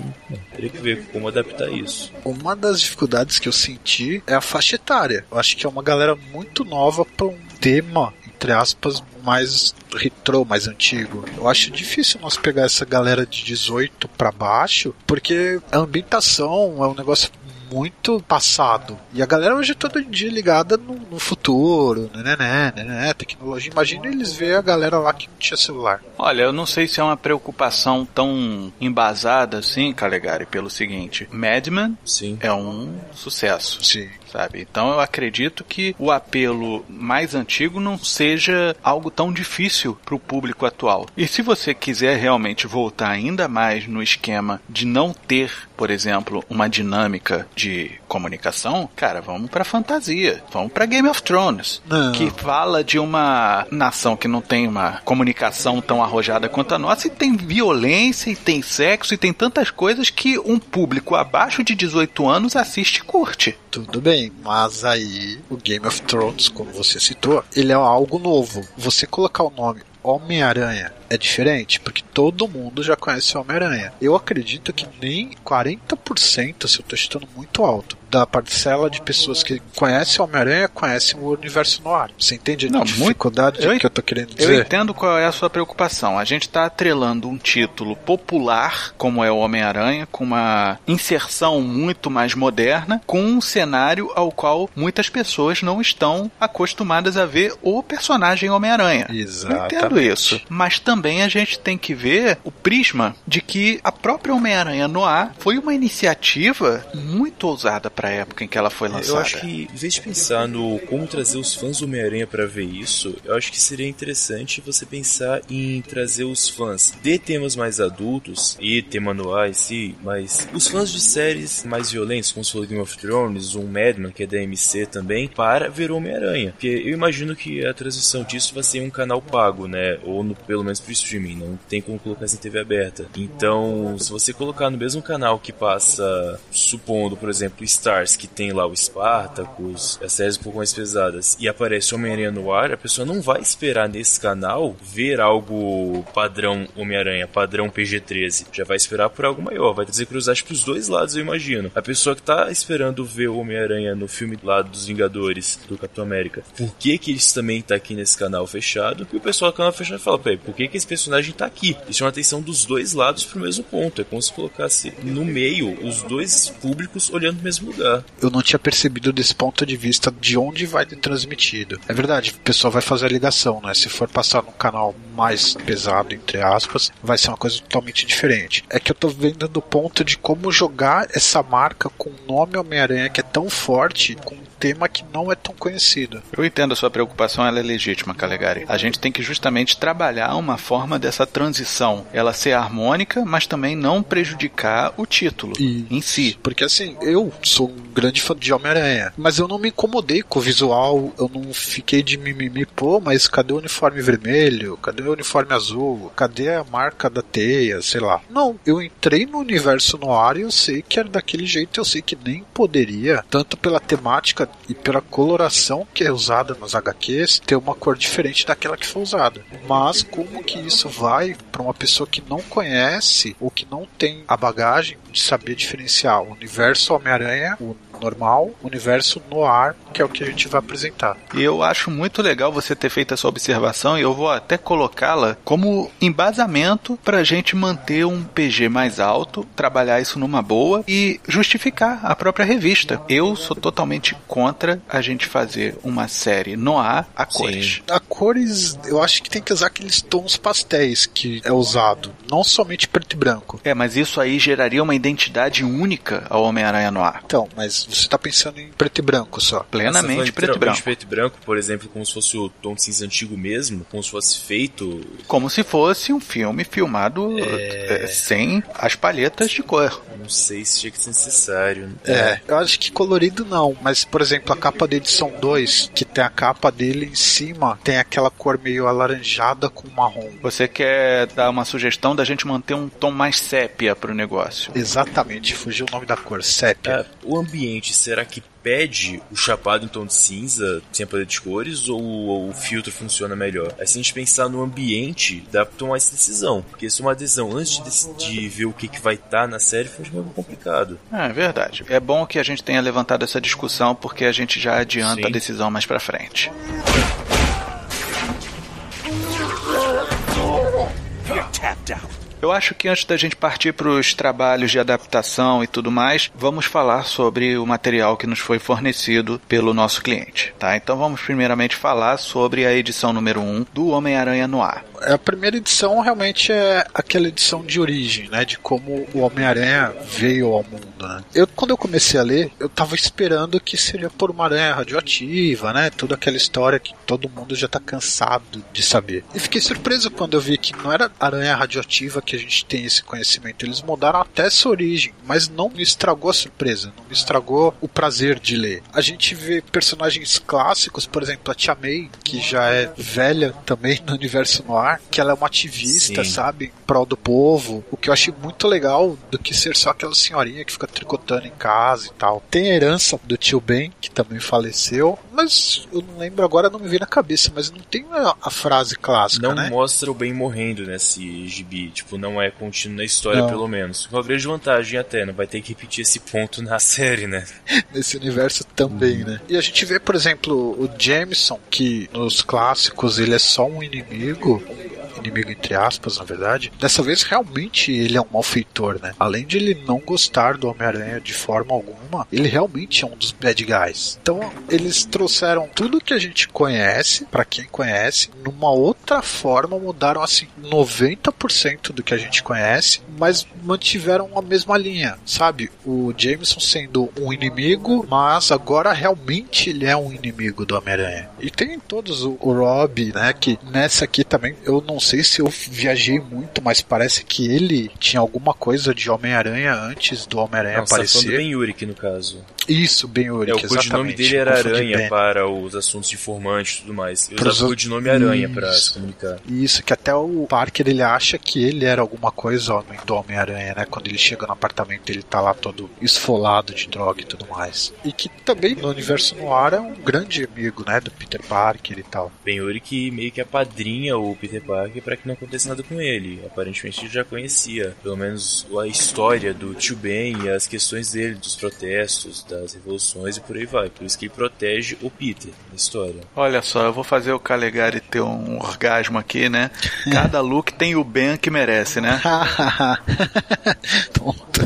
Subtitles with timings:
[0.54, 2.12] teria que ver como adaptar isso.
[2.24, 3.77] Uma das dificuldades que eu senti
[4.26, 5.24] é a faixa etária.
[5.30, 10.44] Eu acho que é uma galera muito nova para um tema, entre aspas, mais retrô,
[10.44, 11.24] mais antigo.
[11.36, 16.86] Eu acho difícil nós pegar essa galera de 18 para baixo, porque a ambientação é
[16.86, 17.30] um negócio
[17.70, 18.98] muito passado.
[19.12, 23.14] E a galera hoje é todo dia ligada no, no futuro, né, né, né, né,
[23.14, 23.70] tecnologia.
[23.72, 26.02] Imagina eles ver a galera lá que não tinha celular.
[26.16, 31.96] Olha, eu não sei se é uma preocupação tão embasada assim, Calegari, pelo seguinte: Madman
[32.04, 32.38] Sim.
[32.40, 33.84] é um sucesso.
[33.84, 34.66] Sim sabe?
[34.68, 40.18] Então eu acredito que o apelo mais antigo não seja algo tão difícil para o
[40.20, 41.06] público atual.
[41.16, 46.44] E se você quiser realmente voltar ainda mais no esquema de não ter, por exemplo,
[46.48, 52.12] uma dinâmica de comunicação, cara, vamos para fantasia, vamos para Game of Thrones, não.
[52.12, 57.06] que fala de uma nação que não tem uma comunicação tão arrojada quanto a nossa
[57.06, 61.74] e tem violência e tem sexo e tem tantas coisas que um público abaixo de
[61.74, 63.56] 18 anos assiste e curte.
[63.70, 68.66] Tudo bem, mas aí o Game of Thrones, como você citou, ele é algo novo.
[68.76, 73.92] Você colocar o nome Homem-Aranha é diferente, porque todo mundo já conhece Homem-Aranha.
[74.00, 79.42] Eu acredito que nem 40%, se eu estou chutando muito alto, da parcela de pessoas
[79.42, 82.10] que conhecem o Homem-Aranha conhecem o universo no ar.
[82.18, 83.80] Você entende Não, a dificuldade muito...
[83.80, 84.54] que eu tô querendo dizer?
[84.54, 86.18] Eu entendo qual é a sua preocupação.
[86.18, 92.10] A gente está atrelando um título popular, como é o Homem-Aranha, com uma inserção muito
[92.10, 97.82] mais moderna, com um cenário ao qual muitas pessoas não estão acostumadas a ver o
[97.82, 99.06] personagem Homem-Aranha.
[99.10, 100.40] Eu entendo isso.
[100.48, 105.04] Mas também a gente tem que ver o prisma de que a própria Homem-Aranha no
[105.04, 109.18] ar foi uma iniciativa muito ousada para a época em que ela foi lançada.
[109.18, 112.46] Eu acho que, em vez de pensar no como trazer os fãs do Homem-Aranha para
[112.46, 117.56] ver isso, eu acho que seria interessante você pensar em trazer os fãs de temas
[117.56, 122.52] mais adultos e tema anuais, sim, mas os fãs de séries mais violentas, como se
[122.52, 126.52] for Game of Thrones, um Madman, que é da MC também, para ver o Homem-Aranha.
[126.52, 129.98] Porque eu imagino que a transição disso vai ser um canal pago, né?
[130.02, 133.06] Ou no, pelo menos pro streaming, não tem como colocar em TV aberta.
[133.16, 138.52] Então, se você colocar no mesmo canal que passa, supondo, por exemplo, Stars, que tem
[138.52, 142.76] lá o Spartacus, as séries um pouco mais pesadas, e aparece Homem-Aranha no ar, a
[142.76, 148.46] pessoa não vai esperar nesse canal ver algo padrão Homem-Aranha, padrão PG-13.
[148.52, 151.70] Já vai esperar por algo maior, vai trazer curiosidade pros dois lados, eu imagino.
[151.74, 156.04] A pessoa que tá esperando ver o Homem-Aranha no filme lá dos Vingadores, do Capitão
[156.04, 159.06] América, por que que isso também tá aqui nesse canal fechado?
[159.12, 161.76] E o pessoal do canal fechado fala, peraí, por que que esse personagem tá aqui?
[161.88, 164.00] Isso é uma atenção dos dois lados pro mesmo ponto.
[164.00, 168.04] É como se colocasse no meio os dois públicos olhando no mesmo lugar.
[168.20, 171.80] Eu não tinha percebido desse ponto de vista de onde vai ter transmitido.
[171.88, 173.74] É verdade, o pessoal vai fazer a ligação, né?
[173.74, 178.64] Se for passar num canal mais pesado, entre aspas, vai ser uma coisa totalmente diferente.
[178.70, 182.56] É que eu tô vendo do ponto de como jogar essa marca com o nome
[182.56, 186.22] Homem-Aranha que é tão forte, com tema que não é tão conhecido.
[186.36, 188.64] Eu entendo a sua preocupação, ela é legítima, Calegari.
[188.68, 193.76] A gente tem que justamente trabalhar uma forma dessa transição, ela ser harmônica, mas também
[193.76, 196.38] não prejudicar o título E- em si.
[196.42, 200.38] Porque assim, eu sou um grande fã de Homem-Aranha, mas eu não me incomodei com
[200.38, 204.76] o visual, eu não fiquei de mimimi, pô, mas cadê o uniforme vermelho?
[204.78, 206.12] Cadê o uniforme azul?
[206.16, 207.80] Cadê a marca da teia?
[207.82, 208.20] Sei lá.
[208.30, 211.84] Não, eu entrei no universo no ar e eu sei que era daquele jeito, eu
[211.84, 217.40] sei que nem poderia, tanto pela temática e pela coloração que é usada nos HQs,
[217.40, 219.42] ter uma cor diferente daquela que foi usada.
[219.66, 224.24] Mas como que isso vai para uma pessoa que não conhece ou que não tem
[224.28, 230.08] a bagagem de saber diferenciar o universo Homem-Aranha, o normal, universo noir, que é o
[230.08, 231.16] que a gente vai apresentar.
[231.34, 235.36] E eu acho muito legal você ter feito essa observação e eu vou até colocá-la
[235.44, 241.20] como embasamento para a gente manter um PG mais alto, trabalhar isso numa boa e
[241.26, 243.00] justificar a própria revista.
[243.08, 247.82] Eu sou totalmente contra a gente fazer uma série no ar a cores.
[247.90, 252.44] A cores, eu acho que tem que usar aqueles tons pastéis que é usado, não
[252.44, 253.60] somente preto e branco.
[253.64, 257.22] É, mas isso aí geraria uma identidade única ao Homem-Aranha no ar.
[257.24, 259.60] Então, mas você tá pensando em preto e branco só.
[259.60, 260.82] Tá Plenamente de preto e branco.
[260.82, 264.02] preto e branco, por exemplo, como se fosse o tom de cinza antigo mesmo, como
[264.02, 265.00] se fosse feito.
[265.26, 270.02] Como se fosse um filme filmado eh, sem as palhetas de cor.
[270.18, 271.90] Não sei se tinha que ser necessário.
[272.04, 276.04] É, eu acho que colorido não, mas por exemplo, a capa da edição 2, que
[276.04, 280.30] tem a capa dele em cima, tem aquela cor meio alaranjada com marrom.
[280.42, 284.72] Você quer dar uma sugestão da gente manter um tom mais sépia pro negócio?
[284.74, 286.90] Exatamente, fugiu o nome da cor, sépia.
[286.92, 291.30] É, o ambiente, será que pede o chapado em tom de cinza, sem a paleta
[291.30, 293.74] de cores, ou, ou o filtro funciona melhor?
[293.78, 296.62] Aí, se a gente pensar no ambiente, dá pra tomar essa decisão.
[296.68, 300.04] Porque se uma decisão antes de, ver o que, que vai estar na série, foi
[300.10, 300.98] meio complicado.
[301.12, 301.84] É verdade.
[301.88, 305.26] É bom que a gente tenha levantado essa discussão porque a gente já adianta Sim.
[305.26, 306.50] a decisão mais pra frente.
[312.40, 316.30] Eu acho que antes da gente partir para os trabalhos de adaptação e tudo mais,
[316.34, 320.76] vamos falar sobre o material que nos foi fornecido pelo nosso cliente, tá?
[320.76, 324.84] Então vamos primeiramente falar sobre a edição número 1 do Homem-Aranha no ar.
[325.02, 328.44] A primeira edição realmente é aquela edição de origem, né?
[328.44, 331.22] De como o Homem-Aranha veio ao mundo, né?
[331.34, 335.72] Eu, quando eu comecei a ler, eu tava esperando que seria por uma aranha radioativa,
[335.72, 335.90] né?
[335.90, 339.24] Toda aquela história que todo mundo já tá cansado de saber.
[339.34, 342.84] E fiquei surpreso quando eu vi que não era aranha radioativa que a gente tem
[342.84, 343.64] esse conhecimento.
[343.64, 347.88] Eles mudaram até essa origem, mas não me estragou a surpresa, não me estragou o
[347.88, 348.82] prazer de ler.
[348.92, 354.00] A gente vê personagens clássicos, por exemplo, a Tia May, que já é velha também
[354.06, 356.30] no universo noir, que ela é uma ativista, Sim.
[356.30, 360.14] sabe, prol do povo, o que eu achei muito legal do que ser só aquela
[360.14, 362.42] senhorinha que fica tricotando em casa e tal.
[362.50, 366.78] Tem a herança do tio Ben, que também faleceu, mas eu não lembro agora, não
[366.78, 369.68] me veio na cabeça, mas não tem a, a frase clássica, Não né?
[369.68, 371.90] mostra o Ben morrendo nesse gibi.
[371.90, 373.48] Tipo, não é contínuo na história, Não.
[373.50, 374.06] pelo menos.
[374.06, 377.44] Com a grande vantagem até, não vai ter que repetir esse ponto na série, né?
[377.92, 379.38] nesse universo também, né?
[379.46, 383.82] E a gente vê, por exemplo, o Jameson, que nos clássicos ele é só um
[383.82, 384.62] inimigo,
[385.18, 386.72] inimigo entre aspas, na verdade.
[386.78, 389.12] Dessa vez realmente ele é um malfeitor, né?
[389.18, 393.32] Além de ele não gostar do Homem-Aranha de forma alguma, ele realmente é um dos
[393.32, 394.18] bad guys.
[394.22, 400.22] Então, eles trouxeram tudo que a gente conhece, pra quem conhece, numa outra forma, mudaram
[400.22, 405.70] assim 90% do que a gente conhece, mas mantiveram a mesma linha, sabe?
[405.84, 411.30] O Jameson sendo um inimigo, mas agora realmente ele é um inimigo do Homem-Aranha.
[411.40, 413.32] E tem todos o, Rob, né?
[413.32, 417.90] Que nessa aqui também eu não sei se eu viajei muito, mas parece que ele
[417.98, 421.30] tinha alguma coisa de Homem-Aranha antes do Homem-Aranha tá aparecer.
[421.30, 422.44] do Ben Urich, no caso.
[422.68, 423.80] Isso, bem Uric, É, o codinome
[424.12, 424.16] exatamente.
[424.18, 427.30] dele era Aranha para os assuntos de informante e tudo mais.
[427.30, 428.80] Eu Pros usava o o- codinome Aranha Isso.
[428.82, 429.38] se comunicar.
[429.48, 433.74] Isso, que até o Parker ele acha que ele era alguma coisa homem do Homem-Aranha,
[433.74, 433.86] né?
[433.88, 437.90] Quando ele chega no apartamento, ele tá lá todo esfolado de droga e tudo mais.
[438.04, 441.00] E que também no universo noir é um grande amigo, né?
[441.00, 442.30] Do Peter Parker e tal.
[442.44, 446.42] Ben Urich meio que apadrinha o Peter Parker para que não aconteça nada com ele.
[446.58, 451.36] Aparentemente ele já conhecia, pelo menos a história do tio Ben e as questões dele,
[451.36, 453.88] dos protestos, das revoluções e por aí vai.
[453.88, 456.20] Por isso que ele protege o Peter na história.
[456.34, 459.70] Olha só, eu vou fazer o Calegari ter um orgasmo aqui, né?
[460.10, 462.20] Cada look tem o Ben que merece, né?
[464.12, 464.60] Tonto.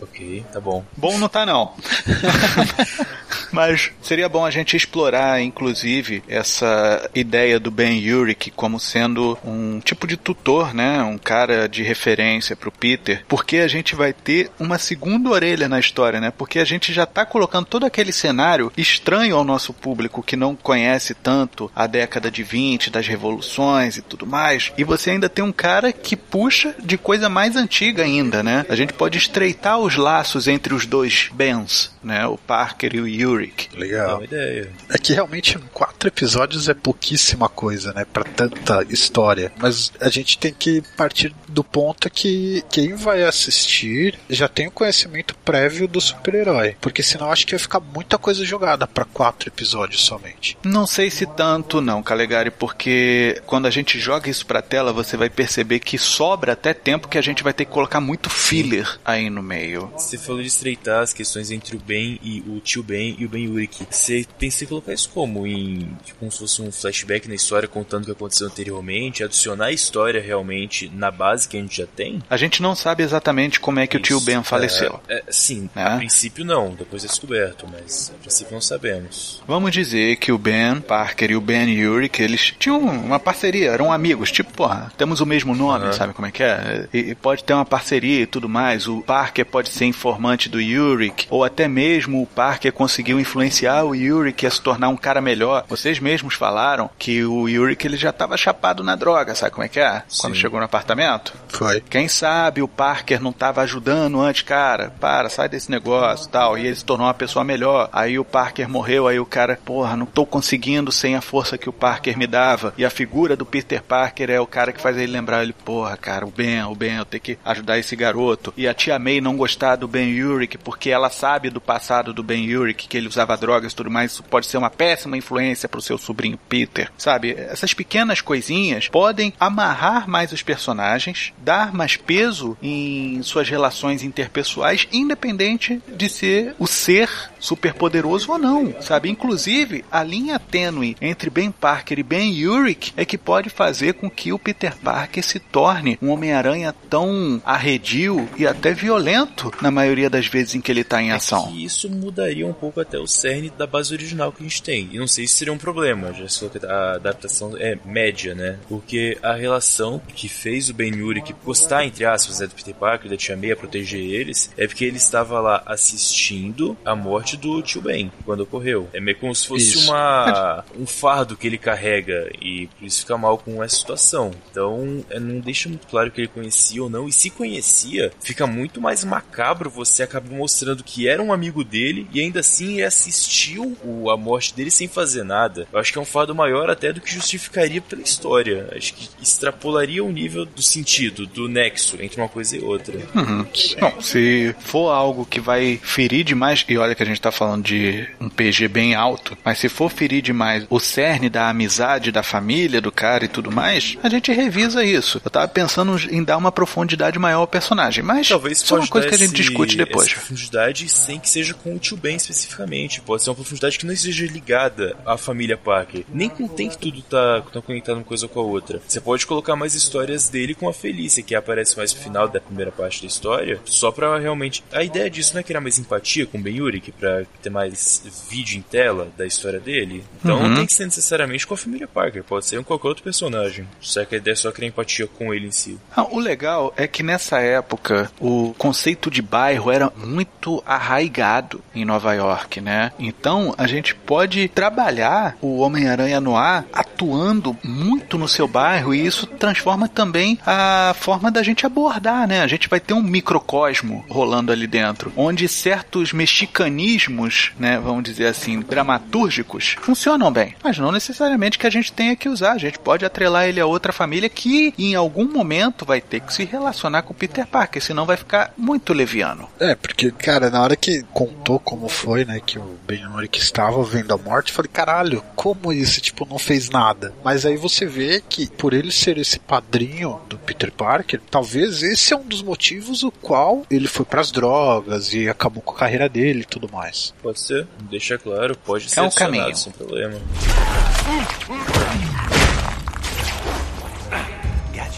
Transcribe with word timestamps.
Ok, 0.00 0.44
tá 0.52 0.60
bom. 0.60 0.84
Bom 0.96 1.18
não 1.18 1.28
tá 1.28 1.44
não. 1.44 1.74
Mas 3.52 3.90
seria 4.02 4.28
bom 4.28 4.44
a 4.44 4.50
gente 4.50 4.76
explorar, 4.76 5.40
inclusive, 5.40 6.22
essa 6.28 7.08
ideia 7.14 7.58
do 7.58 7.70
Ben 7.70 8.12
Urich 8.12 8.50
como 8.50 8.78
sendo 8.78 9.38
um 9.44 9.80
tipo 9.80 10.06
de 10.06 10.16
tutor, 10.16 10.74
né? 10.74 11.02
Um 11.02 11.18
cara 11.18 11.68
de 11.68 11.82
referência 11.82 12.56
pro 12.56 12.72
Peter, 12.72 13.24
porque 13.28 13.58
a 13.58 13.68
gente 13.68 13.94
vai 13.94 14.12
ter 14.12 14.50
uma 14.58 14.78
segunda 14.78 15.30
orelha 15.30 15.68
na 15.68 15.78
história, 15.78 16.20
né? 16.20 16.30
Porque 16.30 16.58
a 16.58 16.64
gente 16.64 16.92
já 16.92 17.06
tá 17.06 17.24
colocando 17.24 17.66
todo 17.66 17.86
aquele 17.86 18.12
cenário 18.12 18.72
estranho 18.76 19.36
ao 19.36 19.44
nosso 19.44 19.72
público 19.72 20.22
que 20.22 20.36
não 20.36 20.54
conhece 20.54 21.14
tanto 21.14 21.70
a 21.74 21.86
década 21.86 22.30
de 22.30 22.42
20, 22.42 22.90
das 22.90 23.06
revoluções 23.06 23.96
e 23.96 24.02
tudo 24.02 24.26
mais. 24.26 24.72
E 24.76 24.84
você 24.84 25.10
ainda 25.10 25.28
tem 25.28 25.44
um 25.44 25.52
cara 25.52 25.92
que 25.92 26.16
puxa 26.16 26.74
de 26.82 26.98
coisa 26.98 27.28
mais 27.28 27.56
antiga 27.56 28.02
ainda, 28.02 28.42
né? 28.42 28.64
A 28.68 28.76
gente 28.76 28.92
pode 28.92 29.18
estreitar 29.18 29.78
os 29.78 29.96
laços 29.96 30.48
entre 30.48 30.74
os 30.74 30.86
dois 30.86 31.28
Bens, 31.32 31.95
né? 32.06 32.26
O 32.26 32.38
Parker 32.38 32.94
e 32.94 33.00
o 33.00 33.08
Yurik. 33.08 33.68
É 33.74 33.78
Legal. 33.78 34.16
uma 34.16 34.24
ideia. 34.24 34.70
É 34.88 34.98
que 34.98 35.12
realmente 35.12 35.58
quatro 35.72 36.08
episódios 36.08 36.68
é 36.68 36.74
pouquíssima 36.74 37.48
coisa, 37.48 37.92
né? 37.92 38.04
Pra 38.04 38.24
tanta 38.24 38.86
história. 38.88 39.52
Mas 39.58 39.92
a 40.00 40.08
gente 40.08 40.38
tem 40.38 40.54
que 40.54 40.82
partir 40.96 41.34
do 41.48 41.64
ponto 41.64 42.08
que 42.08 42.64
quem 42.70 42.94
vai 42.94 43.24
assistir 43.24 44.18
já 44.30 44.48
tem 44.48 44.68
o 44.68 44.70
conhecimento 44.70 45.34
prévio 45.44 45.88
do 45.88 46.00
super-herói. 46.00 46.76
Porque 46.80 47.02
senão 47.02 47.30
acho 47.30 47.46
que 47.46 47.52
vai 47.52 47.58
ficar 47.58 47.80
muita 47.80 48.18
coisa 48.18 48.44
jogada 48.44 48.86
pra 48.86 49.04
quatro 49.04 49.48
episódios 49.48 50.04
somente. 50.04 50.56
Não 50.64 50.86
sei 50.86 51.10
se 51.10 51.26
tanto 51.26 51.80
não, 51.80 52.02
Calegari, 52.02 52.50
porque 52.50 53.42
quando 53.46 53.66
a 53.66 53.70
gente 53.70 53.98
joga 53.98 54.30
isso 54.30 54.46
pra 54.46 54.62
tela, 54.62 54.92
você 54.92 55.16
vai 55.16 55.28
perceber 55.28 55.80
que 55.80 55.98
sobra 55.98 56.52
até 56.52 56.72
tempo 56.72 57.08
que 57.08 57.18
a 57.18 57.22
gente 57.22 57.42
vai 57.42 57.52
ter 57.52 57.64
que 57.64 57.72
colocar 57.72 58.00
muito 58.00 58.30
filler 58.30 58.98
aí 59.04 59.28
no 59.28 59.42
meio. 59.42 59.90
Você 59.96 60.16
falou 60.16 60.40
de 60.40 60.48
estreitar 60.48 61.02
as 61.02 61.12
questões 61.12 61.50
entre 61.50 61.76
o 61.76 61.80
Ben 61.96 62.20
e 62.22 62.44
o 62.46 62.60
tio 62.60 62.82
Ben 62.82 63.16
e 63.18 63.24
o 63.24 63.28
Ben 63.28 63.48
Urich. 63.48 63.86
Você 63.90 64.26
pensa 64.38 64.64
em 64.64 64.66
colocar 64.66 64.92
isso 64.92 65.08
como? 65.08 65.46
Em 65.46 65.88
tipo, 66.04 66.18
como 66.20 66.30
se 66.30 66.38
fosse 66.38 66.60
um 66.60 66.70
flashback 66.70 67.26
na 67.28 67.34
história 67.34 67.66
contando 67.66 68.02
o 68.02 68.06
que 68.06 68.12
aconteceu 68.12 68.46
anteriormente, 68.46 69.24
adicionar 69.24 69.66
a 69.66 69.72
história 69.72 70.20
realmente 70.20 70.90
na 70.94 71.10
base 71.10 71.48
que 71.48 71.56
a 71.56 71.60
gente 71.60 71.78
já 71.78 71.86
tem? 71.86 72.22
A 72.28 72.36
gente 72.36 72.60
não 72.60 72.74
sabe 72.74 73.02
exatamente 73.02 73.58
como 73.58 73.80
é 73.80 73.86
que 73.86 73.96
o 73.96 74.00
tio 74.00 74.18
Isso, 74.18 74.26
Ben 74.26 74.42
faleceu. 74.42 75.00
É, 75.08 75.16
é, 75.16 75.24
sim, 75.30 75.70
a 75.74 75.96
princípio 75.96 76.44
não, 76.44 76.74
depois 76.74 77.04
é 77.04 77.06
descoberto, 77.06 77.66
mas 77.70 78.12
a 78.14 78.18
princípio 78.20 78.52
não 78.52 78.60
sabemos. 78.60 79.42
Vamos 79.46 79.72
dizer 79.72 80.16
que 80.16 80.30
o 80.30 80.38
Ben 80.38 80.80
Parker 80.80 81.30
e 81.30 81.36
o 81.36 81.40
Ben 81.40 81.86
Urich, 81.86 82.22
eles 82.22 82.54
tinham 82.58 82.78
uma 82.78 83.18
parceria, 83.18 83.70
eram 83.70 83.90
amigos, 83.90 84.30
tipo, 84.30 84.52
porra, 84.52 84.92
temos 84.96 85.20
o 85.20 85.26
mesmo 85.26 85.54
nome, 85.54 85.86
Aham. 85.86 85.92
sabe 85.92 86.12
como 86.12 86.26
é 86.26 86.30
que 86.30 86.42
é? 86.42 86.88
E, 86.92 86.98
e 86.98 87.14
pode 87.14 87.42
ter 87.42 87.54
uma 87.54 87.64
parceria 87.64 88.20
e 88.20 88.26
tudo 88.26 88.48
mais. 88.48 88.86
O 88.86 89.00
Parker 89.00 89.46
pode 89.46 89.70
ser 89.70 89.86
informante 89.86 90.48
do 90.48 90.58
Urich, 90.58 91.26
ou 91.30 91.44
até 91.44 91.66
mesmo 91.66 91.85
o 92.08 92.26
Parker 92.26 92.72
conseguiu 92.72 93.20
influenciar 93.20 93.84
o 93.84 93.90
Urich 93.90 94.46
a 94.46 94.50
se 94.50 94.60
tornar 94.60 94.88
um 94.88 94.96
cara 94.96 95.20
melhor. 95.20 95.64
Vocês 95.68 95.98
mesmos 95.98 96.34
falaram 96.34 96.90
que 96.98 97.24
o 97.24 97.42
Urich 97.42 97.86
ele 97.86 97.96
já 97.96 98.10
estava 98.10 98.36
chapado 98.36 98.82
na 98.82 98.96
droga, 98.96 99.34
sabe 99.34 99.52
como 99.52 99.64
é 99.64 99.68
que 99.68 99.80
é? 99.80 100.02
Quando 100.20 100.34
Sim. 100.34 100.40
chegou 100.40 100.58
no 100.58 100.66
apartamento. 100.66 101.32
Foi. 101.48 101.80
Quem 101.80 102.08
sabe 102.08 102.62
o 102.62 102.68
Parker 102.68 103.22
não 103.22 103.30
estava 103.30 103.62
ajudando 103.62 104.20
antes, 104.20 104.42
cara, 104.42 104.92
para, 105.00 105.28
sai 105.28 105.48
desse 105.48 105.70
negócio 105.70 106.28
tal. 106.28 106.58
E 106.58 106.66
ele 106.66 106.76
se 106.76 106.84
tornou 106.84 107.06
uma 107.06 107.14
pessoa 107.14 107.44
melhor. 107.44 107.88
Aí 107.92 108.18
o 108.18 108.24
Parker 108.24 108.68
morreu, 108.68 109.08
aí 109.08 109.18
o 109.18 109.26
cara, 109.26 109.58
porra, 109.64 109.96
não 109.96 110.06
tô 110.06 110.26
conseguindo 110.26 110.92
sem 110.92 111.14
a 111.14 111.20
força 111.20 111.58
que 111.58 111.68
o 111.68 111.72
Parker 111.72 112.18
me 112.18 112.26
dava. 112.26 112.74
E 112.76 112.84
a 112.84 112.90
figura 112.90 113.36
do 113.36 113.46
Peter 113.46 113.82
Parker 113.82 114.30
é 114.30 114.40
o 114.40 114.46
cara 114.46 114.72
que 114.72 114.80
faz 114.80 114.96
ele 114.96 115.12
lembrar 115.12 115.42
ele, 115.42 115.52
porra, 115.52 115.96
cara, 115.96 116.26
o 116.26 116.30
Ben, 116.30 116.62
o 116.64 116.74
Ben, 116.74 116.96
eu 116.96 117.04
tenho 117.04 117.22
que 117.22 117.38
ajudar 117.44 117.78
esse 117.78 117.94
garoto. 117.96 118.52
E 118.56 118.66
a 118.66 118.74
tia 118.74 118.98
May 118.98 119.20
não 119.20 119.36
gostar 119.36 119.76
do 119.76 119.88
Ben 119.88 120.22
Urich 120.22 120.58
porque 120.58 120.90
ela 120.90 121.10
sabe 121.10 121.50
do 121.50 121.60
passado 121.76 122.14
do 122.14 122.22
Ben 122.22 122.56
Urich, 122.56 122.88
que 122.88 122.96
ele 122.96 123.06
usava 123.06 123.36
drogas 123.36 123.72
e 123.72 123.76
tudo 123.76 123.90
mais. 123.90 124.12
Isso 124.12 124.22
pode 124.22 124.46
ser 124.46 124.56
uma 124.56 124.70
péssima 124.70 125.14
influência 125.14 125.68
pro 125.68 125.82
seu 125.82 125.98
sobrinho 125.98 126.38
Peter, 126.48 126.90
sabe? 126.96 127.32
Essas 127.32 127.74
pequenas 127.74 128.22
coisinhas 128.22 128.88
podem 128.88 129.34
amarrar 129.38 130.08
mais 130.08 130.32
os 130.32 130.42
personagens, 130.42 131.34
dar 131.36 131.74
mais 131.74 131.94
peso 131.96 132.56
em 132.62 133.22
suas 133.22 133.50
relações 133.50 134.02
interpessoais, 134.02 134.88
independente 134.90 135.82
de 135.86 136.08
ser 136.08 136.54
o 136.58 136.66
ser 136.66 137.10
superpoderoso 137.46 138.32
ou 138.32 138.38
não, 138.38 138.74
sabe? 138.82 139.08
Inclusive, 139.08 139.84
a 139.90 140.02
linha 140.02 140.38
tênue 140.38 140.96
entre 141.00 141.30
Ben 141.30 141.52
Parker 141.52 141.98
e 141.98 142.02
Ben 142.02 142.44
Urich 142.46 142.92
é 142.96 143.04
que 143.04 143.16
pode 143.16 143.48
fazer 143.48 143.94
com 143.94 144.10
que 144.10 144.32
o 144.32 144.38
Peter 144.38 144.76
Parker 144.76 145.22
se 145.22 145.38
torne 145.38 145.96
um 146.02 146.10
Homem-Aranha 146.10 146.74
tão 146.90 147.40
arredio 147.44 148.28
e 148.36 148.46
até 148.46 148.72
violento 148.72 149.52
na 149.62 149.70
maioria 149.70 150.10
das 150.10 150.26
vezes 150.26 150.56
em 150.56 150.60
que 150.60 150.72
ele 150.72 150.82
tá 150.82 151.00
em 151.00 151.12
ação. 151.12 151.52
E 151.54 151.64
isso 151.64 151.88
mudaria 151.88 152.46
um 152.46 152.52
pouco 152.52 152.80
até 152.80 152.98
o 152.98 153.06
cerne 153.06 153.50
da 153.56 153.66
base 153.66 153.94
original 153.94 154.32
que 154.32 154.42
a 154.42 154.48
gente 154.48 154.62
tem. 154.62 154.88
E 154.90 154.98
não 154.98 155.06
sei 155.06 155.26
se 155.26 155.34
seria 155.34 155.52
um 155.52 155.58
problema, 155.58 156.12
já 156.12 156.28
falou 156.28 156.50
que 156.50 156.66
a 156.66 156.94
adaptação 156.94 157.56
é 157.56 157.78
média, 157.84 158.34
né? 158.34 158.58
Porque 158.68 159.18
a 159.22 159.34
relação 159.34 160.00
que 160.14 160.28
fez 160.28 160.68
o 160.68 160.74
Ben 160.74 161.00
Urich 161.00 161.32
gostar, 161.44 161.84
entre 161.84 162.04
aspas, 162.04 162.40
né, 162.40 162.46
do 162.46 162.54
Peter 162.54 162.74
Parker 162.74 163.06
e 163.06 163.10
da 163.10 163.16
Tia 163.16 163.36
May 163.36 163.52
a 163.52 163.56
proteger 163.56 164.00
eles, 164.00 164.50
é 164.56 164.66
porque 164.66 164.84
ele 164.84 164.96
estava 164.96 165.38
lá 165.40 165.62
assistindo 165.64 166.76
a 166.84 166.96
morte 166.96 167.35
do 167.36 167.62
tio 167.62 167.80
Ben, 167.80 168.10
quando 168.24 168.40
ocorreu. 168.40 168.88
É 168.92 169.00
meio 169.00 169.16
como 169.18 169.34
se 169.34 169.46
fosse 169.46 169.74
Isso. 169.78 169.88
uma 169.90 170.64
um 170.78 170.86
fardo 170.86 171.36
que 171.36 171.46
ele 171.46 171.58
carrega 171.58 172.30
e 172.40 172.66
por 172.66 172.86
isso 172.86 173.00
fica 173.00 173.16
mal 173.18 173.38
com 173.38 173.62
essa 173.62 173.76
situação. 173.76 174.30
Então, 174.50 175.04
é, 175.10 175.18
não 175.20 175.40
deixa 175.40 175.68
muito 175.68 175.86
claro 175.86 176.10
que 176.10 176.20
ele 176.22 176.28
conhecia 176.28 176.82
ou 176.82 176.88
não. 176.90 177.08
E 177.08 177.12
se 177.12 177.30
conhecia, 177.30 178.10
fica 178.22 178.46
muito 178.46 178.80
mais 178.80 179.04
macabro 179.04 179.70
você 179.70 180.02
acaba 180.02 180.28
mostrando 180.34 180.82
que 180.84 181.08
era 181.08 181.22
um 181.22 181.32
amigo 181.32 181.62
dele 181.64 182.06
e 182.12 182.20
ainda 182.20 182.40
assim 182.40 182.74
ele 182.74 182.84
assistiu 182.84 183.76
o- 183.84 184.10
a 184.10 184.16
morte 184.16 184.54
dele 184.54 184.70
sem 184.70 184.88
fazer 184.88 185.24
nada. 185.24 185.66
Eu 185.72 185.78
acho 185.78 185.92
que 185.92 185.98
é 185.98 186.00
um 186.00 186.04
fardo 186.04 186.34
maior 186.34 186.70
até 186.70 186.92
do 186.92 187.00
que 187.00 187.12
justificaria 187.12 187.80
pela 187.80 188.02
história. 188.02 188.68
Acho 188.74 188.94
que 188.94 189.08
extrapolaria 189.22 190.02
o 190.04 190.10
nível 190.12 190.44
do 190.44 190.62
sentido, 190.62 191.26
do 191.26 191.48
nexo 191.48 191.96
entre 192.00 192.20
uma 192.20 192.28
coisa 192.28 192.56
e 192.56 192.60
outra. 192.60 192.96
Uhum. 193.14 193.46
Bom, 193.80 194.00
se 194.00 194.54
for 194.60 194.90
algo 194.90 195.24
que 195.26 195.40
vai 195.40 195.78
ferir 195.82 196.24
demais, 196.24 196.64
e 196.68 196.76
olha 196.78 196.94
que 196.94 197.02
a 197.02 197.06
gente 197.06 197.15
tá 197.20 197.30
falando 197.32 197.64
de 197.64 198.08
um 198.20 198.28
PG 198.28 198.68
bem 198.68 198.94
alto, 198.94 199.36
mas 199.44 199.58
se 199.58 199.68
for 199.68 199.90
ferir 199.90 200.22
demais 200.22 200.66
o 200.70 200.78
cerne 200.80 201.28
da 201.28 201.48
amizade, 201.48 202.12
da 202.12 202.22
família, 202.22 202.80
do 202.80 202.92
cara 202.92 203.24
e 203.24 203.28
tudo 203.28 203.50
mais, 203.50 203.96
a 204.02 204.08
gente 204.08 204.32
revisa 204.32 204.84
isso. 204.84 205.20
Eu 205.24 205.30
tava 205.30 205.48
pensando 205.48 205.96
em 206.10 206.22
dar 206.22 206.36
uma 206.36 206.52
profundidade 206.52 207.18
maior 207.18 207.40
ao 207.40 207.46
personagem, 207.46 208.02
mas 208.04 208.28
Talvez 208.28 208.60
isso 208.62 208.74
é 208.74 208.78
uma 208.78 208.86
coisa 208.86 209.08
que 209.08 209.14
a 209.14 209.18
gente 209.18 209.26
esse- 209.34 209.34
discute 209.42 209.76
depois. 209.76 210.12
Profundidade 210.12 210.88
sem 210.88 211.18
que 211.18 211.28
seja 211.28 211.54
com 211.54 211.74
o 211.74 211.78
tio 211.78 211.96
Ben 211.96 212.16
especificamente. 212.16 213.00
Pode 213.00 213.22
ser 213.22 213.30
uma 213.30 213.36
profundidade 213.36 213.78
que 213.78 213.86
não 213.86 213.94
seja 213.96 214.26
ligada 214.26 214.96
à 215.06 215.16
família 215.16 215.56
Parker. 215.56 216.04
Nem 216.12 216.28
contém 216.28 216.68
que 216.68 216.78
tudo 216.78 217.02
tá, 217.02 217.42
tá 217.52 217.60
conectado 217.62 217.96
uma 217.96 218.04
coisa 218.04 218.28
com 218.28 218.40
a 218.40 218.42
outra. 218.42 218.80
Você 218.86 219.00
pode 219.00 219.26
colocar 219.26 219.56
mais 219.56 219.74
histórias 219.74 220.28
dele 220.28 220.54
com 220.54 220.68
a 220.68 220.74
Felícia, 220.74 221.22
que 221.22 221.34
aparece 221.34 221.76
mais 221.76 221.94
no 221.94 222.00
final 222.00 222.28
da 222.28 222.40
primeira 222.40 222.70
parte 222.72 223.00
da 223.02 223.06
história, 223.06 223.60
só 223.64 223.90
pra 223.90 224.18
realmente. 224.18 224.62
A 224.72 224.82
ideia 224.82 225.08
disso 225.10 225.34
não 225.34 225.40
é 225.40 225.42
criar 225.42 225.60
mais 225.60 225.78
empatia 225.78 226.26
com 226.26 226.38
o 226.38 226.40
Ben 226.40 226.60
Urich, 226.60 226.92
pra 226.92 227.05
ter 227.42 227.50
mais 227.50 228.02
vídeo 228.28 228.58
em 228.58 228.62
tela 228.62 229.08
da 229.16 229.26
história 229.26 229.60
dele. 229.60 230.04
Então 230.20 230.36
Uhum. 230.38 230.48
não 230.48 230.56
tem 230.56 230.66
que 230.66 230.72
ser 230.74 230.84
necessariamente 230.84 231.46
com 231.46 231.54
a 231.54 231.56
família 231.56 231.86
Parker, 231.88 232.22
pode 232.24 232.46
ser 232.46 232.56
com 232.58 232.64
qualquer 232.64 232.88
outro 232.88 233.02
personagem. 233.04 233.66
Só 233.80 234.04
que 234.04 234.14
a 234.14 234.18
ideia 234.18 234.32
é 234.32 234.36
só 234.36 234.50
criar 234.52 234.68
empatia 234.68 235.06
com 235.06 235.32
ele 235.32 235.46
em 235.46 235.50
si. 235.50 235.78
Ah, 235.94 236.04
o 236.04 236.18
legal 236.18 236.72
é 236.76 236.86
que 236.86 237.02
nessa 237.02 237.38
época 237.40 238.10
o 238.20 238.54
conceito 238.58 239.10
de 239.10 239.22
bairro 239.22 239.70
era 239.70 239.92
muito 239.96 240.62
arraigado 240.66 241.60
em 241.74 241.84
Nova 241.84 242.12
York, 242.14 242.60
né? 242.60 242.92
Então 242.98 243.54
a 243.58 243.66
gente 243.66 243.94
pode 243.94 244.48
trabalhar 244.48 245.36
o 245.40 245.58
Homem-Aranha 245.60 246.20
no 246.20 246.36
ar 246.36 246.64
atuando 246.96 247.56
muito 247.62 248.16
no 248.16 248.26
seu 248.26 248.48
bairro 248.48 248.94
e 248.94 249.04
isso 249.04 249.26
transforma 249.26 249.86
também 249.86 250.38
a 250.46 250.94
forma 250.98 251.30
da 251.30 251.42
gente 251.42 251.66
abordar, 251.66 252.26
né? 252.26 252.40
A 252.40 252.46
gente 252.46 252.68
vai 252.68 252.80
ter 252.80 252.94
um 252.94 253.02
microcosmo 253.02 254.04
rolando 254.08 254.50
ali 254.50 254.66
dentro, 254.66 255.12
onde 255.14 255.46
certos 255.46 256.12
mexicanismos, 256.12 257.52
né, 257.58 257.78
vamos 257.78 258.02
dizer 258.04 258.26
assim, 258.26 258.60
dramatúrgicos, 258.60 259.76
funcionam 259.80 260.32
bem, 260.32 260.54
mas 260.64 260.78
não 260.78 260.90
necessariamente 260.90 261.58
que 261.58 261.66
a 261.66 261.70
gente 261.70 261.92
tenha 261.92 262.16
que 262.16 262.28
usar. 262.28 262.52
A 262.52 262.58
gente 262.58 262.78
pode 262.78 263.04
atrelar 263.04 263.46
ele 263.46 263.60
a 263.60 263.66
outra 263.66 263.92
família 263.92 264.28
que 264.28 264.72
em 264.78 264.94
algum 264.94 265.30
momento 265.30 265.84
vai 265.84 266.00
ter 266.00 266.20
que 266.20 266.32
se 266.32 266.44
relacionar 266.44 267.02
com 267.02 267.12
o 267.12 267.16
Peter 267.16 267.46
Parker, 267.46 267.82
senão 267.82 268.06
vai 268.06 268.16
ficar 268.16 268.52
muito 268.56 268.94
leviano. 268.94 269.48
É, 269.60 269.74
porque, 269.74 270.10
cara, 270.10 270.48
na 270.50 270.62
hora 270.62 270.76
que 270.76 271.02
contou 271.12 271.58
como 271.58 271.88
foi, 271.88 272.24
né, 272.24 272.40
que 272.44 272.58
o 272.58 272.78
Ben 272.86 273.06
que 273.30 273.38
estava 273.38 273.82
vendo 273.82 274.14
a 274.14 274.18
morte, 274.18 274.50
eu 274.50 274.56
falei, 274.56 274.70
caralho, 274.72 275.22
como 275.34 275.72
isso? 275.72 276.00
Tipo, 276.00 276.26
não 276.28 276.38
fez 276.38 276.70
nada. 276.70 276.85
Mas 277.24 277.44
aí 277.46 277.56
você 277.56 277.86
vê 277.86 278.22
que, 278.28 278.46
por 278.46 278.72
ele 278.72 278.92
ser 278.92 279.18
esse 279.18 279.38
padrinho 279.38 280.20
do 280.28 280.38
Peter 280.38 280.70
Parker, 280.72 281.20
talvez 281.30 281.82
esse 281.82 282.12
é 282.12 282.16
um 282.16 282.24
dos 282.26 282.42
motivos 282.42 283.02
o 283.02 283.10
qual 283.10 283.64
ele 283.70 283.88
foi 283.88 284.04
para 284.04 284.20
as 284.20 284.30
drogas 284.30 285.12
e 285.12 285.28
acabou 285.28 285.62
com 285.62 285.72
a 285.74 285.78
carreira 285.78 286.08
dele 286.08 286.40
e 286.40 286.44
tudo 286.44 286.68
mais. 286.72 287.14
Pode 287.22 287.40
ser, 287.40 287.66
deixa 287.90 288.18
claro, 288.18 288.56
pode 288.64 288.86
É 288.86 288.88
ser 288.88 289.00
um 289.00 289.04
adicionado 289.06 289.36
caminho. 289.38 289.56
sem 289.56 289.72
problema. 289.72 290.14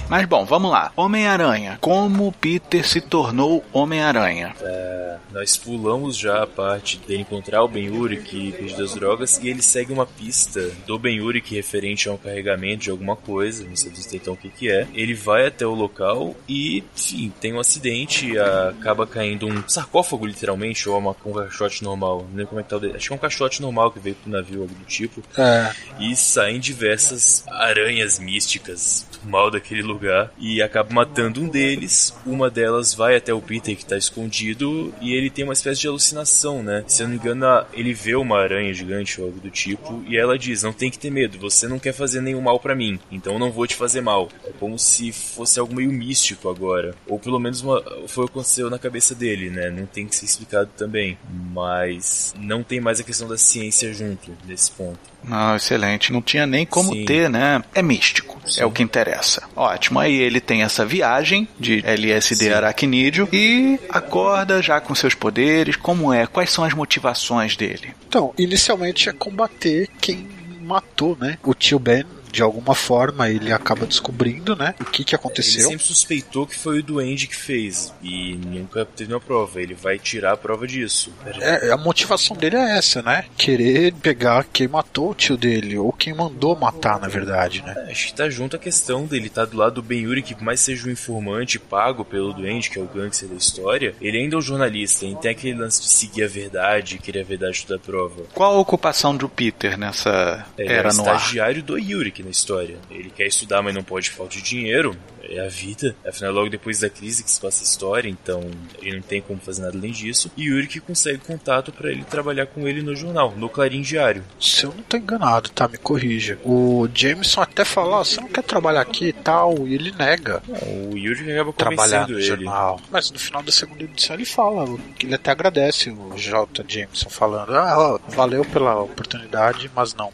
Mas 0.08 0.24
bom, 0.26 0.44
vamos 0.46 0.70
lá. 0.70 0.90
Homem-Aranha. 0.96 1.76
Como 1.82 2.32
Peter 2.32 2.86
se 2.86 2.98
tornou 3.00 3.62
Homem-Aranha? 3.72 4.54
É, 4.62 5.16
nós 5.30 5.58
pulamos 5.58 6.16
já 6.16 6.42
a 6.42 6.46
parte 6.46 6.96
dele 6.96 7.20
encontrar 7.20 7.62
o 7.62 7.68
Ben 7.68 7.90
Urich 7.90 8.52
perdido 8.52 8.78
das 8.78 8.94
drogas 8.94 9.38
e 9.42 9.48
ele 9.48 9.60
segue 9.60 9.92
uma 9.92 10.06
pista 10.06 10.70
do 10.86 10.98
Ben 10.98 11.20
Urich 11.20 11.54
referente 11.54 12.08
a 12.08 12.12
um 12.12 12.16
carregamento 12.16 12.84
de 12.84 12.90
alguma 12.90 13.16
coisa, 13.16 13.64
não 13.64 13.76
sei 13.76 13.90
dizer 13.90 14.16
então 14.16 14.32
o 14.32 14.36
que 14.36 14.48
que 14.48 14.70
é. 14.70 14.86
Ele 14.94 15.12
vai 15.12 15.46
até 15.46 15.66
o 15.66 15.74
local 15.74 16.34
e, 16.48 16.82
enfim, 16.96 17.30
tem 17.38 17.52
um 17.52 17.60
acidente, 17.60 18.32
acaba 18.38 19.06
caindo 19.06 19.46
um 19.46 19.68
sarcófago 19.68 20.24
literalmente 20.24 20.88
ou 20.88 20.98
uma, 20.98 21.14
um 21.26 21.32
caixote 21.34 21.84
normal, 21.84 22.26
não 22.30 22.36
lembro 22.36 22.48
como 22.48 22.60
é 22.60 22.62
que 22.62 22.70
tá 22.70 22.76
o 22.76 22.80
dele. 22.80 22.96
Acho 22.96 23.08
que 23.08 23.12
é 23.12 23.16
um 23.16 23.20
caixote 23.20 23.60
normal 23.60 23.90
que 23.90 23.98
veio 23.98 24.16
pro 24.16 24.32
navio, 24.32 24.62
algo 24.62 24.74
do 24.74 24.84
tipo. 24.86 25.22
É, 25.36 25.70
E 26.00 26.16
saem 26.16 26.58
diversas 26.58 27.44
aranhas 27.46 28.18
místicas 28.18 29.06
do 29.22 29.30
mal 29.30 29.50
daquele 29.50 29.82
lugar 29.82 30.30
e 30.38 30.60
acaba 30.62 30.92
matando 30.92 31.40
um 31.40 31.48
deles. 31.48 32.14
Uma 32.26 32.50
delas 32.50 32.94
vai 32.94 33.16
até 33.16 33.32
o 33.32 33.40
Peter 33.40 33.76
que 33.76 33.84
tá 33.84 33.96
escondido 33.96 34.92
e 35.00 35.12
ele 35.14 35.30
tem 35.30 35.44
uma 35.44 35.52
espécie 35.52 35.80
de 35.80 35.88
alucinação, 35.88 36.62
né? 36.62 36.84
Se 36.86 37.02
eu 37.02 37.06
não 37.08 37.14
me 37.14 37.20
engano, 37.20 37.38
ele 37.72 37.92
vê 37.94 38.14
uma 38.14 38.38
aranha 38.40 38.72
gigante 38.74 39.20
ou 39.20 39.26
algo 39.28 39.40
do 39.40 39.50
tipo 39.50 40.02
e 40.06 40.16
ela 40.16 40.38
diz: 40.38 40.62
Não 40.62 40.72
tem 40.72 40.90
que 40.90 40.98
ter 40.98 41.10
medo, 41.10 41.38
você 41.38 41.66
não 41.68 41.78
quer 41.78 41.92
fazer 41.92 42.20
nenhum 42.20 42.40
mal 42.40 42.58
pra 42.60 42.74
mim, 42.74 42.98
então 43.10 43.34
eu 43.34 43.38
não 43.38 43.50
vou 43.52 43.66
te 43.66 43.74
fazer 43.74 44.00
mal. 44.00 44.28
É 44.44 44.50
como 44.58 44.78
se 44.78 45.12
fosse 45.12 45.58
algo 45.60 45.74
meio 45.74 45.90
místico 45.92 46.48
agora. 46.48 46.94
Ou 47.06 47.18
pelo 47.18 47.38
menos 47.38 47.60
uma- 47.62 47.82
foi 48.06 48.24
o 48.24 48.26
que 48.28 48.32
aconteceu 48.32 48.68
na 48.70 48.78
cabeça 48.78 49.14
dele, 49.14 49.50
né? 49.50 49.70
Não 49.70 49.86
tem 49.86 50.06
que 50.06 50.14
ser 50.16 50.24
explicado 50.24 50.70
também. 50.76 51.16
Mas 51.52 52.34
não 52.38 52.62
tem 52.62 52.80
mais 52.80 53.00
a 53.00 53.04
questão 53.04 53.26
da 53.28 53.36
ciência 53.38 53.92
junto 53.92 54.32
nesse 54.46 54.70
ponto. 54.70 54.98
Não, 55.24 55.56
excelente. 55.56 56.12
Não 56.12 56.22
tinha 56.22 56.46
nem 56.46 56.64
como 56.64 56.92
Sim. 56.92 57.04
ter, 57.04 57.28
né? 57.28 57.62
É 57.74 57.82
místico. 57.82 58.37
Sim. 58.48 58.62
É 58.62 58.66
o 58.66 58.70
que 58.70 58.82
interessa. 58.82 59.42
Ótimo. 59.54 59.98
Aí 59.98 60.16
ele 60.16 60.40
tem 60.40 60.62
essa 60.62 60.84
viagem 60.84 61.48
de 61.58 61.82
LSD 61.84 62.46
Sim. 62.46 62.52
aracnídeo 62.52 63.28
e 63.32 63.78
acorda 63.88 64.62
já 64.62 64.80
com 64.80 64.94
seus 64.94 65.14
poderes. 65.14 65.76
Como 65.76 66.12
é? 66.12 66.26
Quais 66.26 66.50
são 66.50 66.64
as 66.64 66.74
motivações 66.74 67.56
dele? 67.56 67.94
Então, 68.08 68.32
inicialmente 68.38 69.08
é 69.08 69.12
combater 69.12 69.88
quem 70.00 70.26
matou, 70.60 71.16
né? 71.18 71.38
O 71.42 71.54
tio 71.54 71.78
Ben, 71.78 72.04
de 72.30 72.42
alguma 72.42 72.74
forma, 72.74 73.28
ele 73.28 73.52
acaba 73.52 73.86
descobrindo, 73.86 74.54
né? 74.56 74.74
O 74.80 74.84
que 74.84 75.04
que 75.04 75.14
Ele 75.14 75.20
aconteceu. 75.20 75.68
sempre 75.68 75.84
suspeitou 75.84 76.46
que 76.46 76.56
foi 76.56 76.80
o 76.80 76.82
Duende 76.82 77.26
que 77.26 77.36
fez 77.36 77.92
e 78.02 78.34
nunca 78.36 78.84
teve 78.84 79.12
uma 79.12 79.20
prova. 79.20 79.60
Ele 79.60 79.74
vai 79.74 79.98
tirar 79.98 80.32
a 80.32 80.36
prova 80.36 80.66
disso. 80.66 81.12
É, 81.40 81.70
a 81.70 81.76
motivação 81.76 82.36
dele 82.36 82.56
é 82.56 82.78
essa, 82.78 83.02
né? 83.02 83.24
Querer 83.36 83.92
pegar 83.94 84.44
quem 84.52 84.68
matou 84.68 85.10
o 85.10 85.14
tio 85.14 85.36
dele, 85.36 85.78
ou 85.78 85.92
quem 85.92 86.14
mandou 86.14 86.56
matar, 86.56 87.00
na 87.00 87.08
verdade, 87.08 87.62
né? 87.62 87.86
Acho 87.90 88.06
que 88.08 88.14
tá 88.14 88.28
junto 88.28 88.56
a 88.56 88.58
questão 88.58 89.06
dele 89.06 89.28
tá 89.28 89.44
do 89.44 89.56
lado 89.56 89.74
do 89.76 89.82
Ben 89.82 90.02
Yuri, 90.02 90.22
que 90.22 90.34
por 90.34 90.44
mais 90.44 90.60
seja 90.60 90.88
um 90.88 90.90
informante 90.92 91.58
pago 91.58 92.04
pelo 92.04 92.32
Duende, 92.32 92.70
que 92.70 92.78
é 92.78 92.82
o 92.82 92.86
gangster 92.86 93.28
da 93.28 93.36
história, 93.36 93.94
ele 94.00 94.18
ainda 94.18 94.36
é 94.36 94.38
um 94.38 94.42
jornalista, 94.42 95.04
ele 95.04 95.16
tem 95.16 95.30
aquele 95.30 95.58
lance 95.58 95.80
de 95.80 95.88
seguir 95.88 96.24
a 96.24 96.28
verdade, 96.28 96.98
querer 96.98 97.20
a 97.20 97.24
verdade 97.24 97.64
da 97.68 97.78
prova. 97.78 98.22
Qual 98.34 98.54
a 98.56 98.58
ocupação 98.60 99.16
do 99.16 99.28
Peter 99.28 99.76
nessa 99.78 100.46
Ele 100.56 100.72
era 100.72 100.88
é 100.88 100.92
o 100.92 100.96
no 100.96 101.08
ar? 101.08 101.16
estagiário 101.16 101.62
do 101.62 101.78
Yurik 102.18 102.22
na 102.22 102.30
história. 102.30 102.78
Ele 102.90 103.10
quer 103.10 103.26
estudar, 103.26 103.62
mas 103.62 103.74
não 103.74 103.82
pode 103.82 104.10
por 104.10 104.16
falta 104.18 104.34
de 104.34 104.42
dinheiro. 104.42 104.96
É 105.28 105.44
a 105.44 105.48
vida. 105.48 105.94
Afinal, 106.06 106.32
logo 106.32 106.48
depois 106.48 106.80
da 106.80 106.88
crise 106.88 107.22
que 107.22 107.30
se 107.30 107.40
passa 107.40 107.62
a 107.62 107.64
história, 107.66 108.08
então 108.08 108.42
ele 108.80 108.96
não 108.96 109.02
tem 109.02 109.20
como 109.20 109.38
fazer 109.40 109.62
nada 109.62 109.76
além 109.76 109.92
disso. 109.92 110.30
E 110.36 110.44
Yurik 110.44 110.80
consegue 110.80 111.18
contato 111.18 111.70
pra 111.72 111.90
ele 111.90 112.04
trabalhar 112.04 112.46
com 112.46 112.66
ele 112.66 112.82
no 112.82 112.96
jornal, 112.96 113.34
no 113.36 113.48
Clarim 113.48 113.82
Diário. 113.82 114.24
Se 114.40 114.64
eu 114.64 114.74
não 114.74 114.82
tô 114.82 114.96
enganado, 114.96 115.50
tá? 115.50 115.68
Me 115.68 115.76
corrija. 115.78 116.38
O 116.44 116.88
Jameson 116.94 117.42
até 117.42 117.64
fala, 117.64 117.96
ó, 117.98 118.04
você 118.04 118.20
não 118.20 118.28
quer 118.28 118.42
trabalhar 118.42 118.80
aqui 118.80 119.08
e 119.08 119.12
tal, 119.12 119.66
e 119.66 119.74
ele 119.74 119.92
nega 119.92 120.42
O 120.66 120.96
Yurik 120.96 121.30
acaba 121.30 121.52
trabalhar 121.52 122.06
convencendo 122.06 122.12
no 122.12 122.18
ele. 122.18 122.26
jornal. 122.44 122.80
Mas 122.90 123.10
no 123.10 123.18
final 123.18 123.42
da 123.42 123.52
segunda 123.52 123.82
edição 123.84 124.16
ele 124.16 124.24
fala, 124.24 124.78
que 124.98 125.06
ele 125.06 125.14
até 125.14 125.30
agradece 125.30 125.90
o 125.90 126.16
J. 126.16 126.64
Jameson 126.66 127.10
falando, 127.10 127.54
ah, 127.54 127.98
valeu 128.08 128.44
pela 128.44 128.80
oportunidade, 128.80 129.70
mas 129.74 129.94
não. 129.94 130.12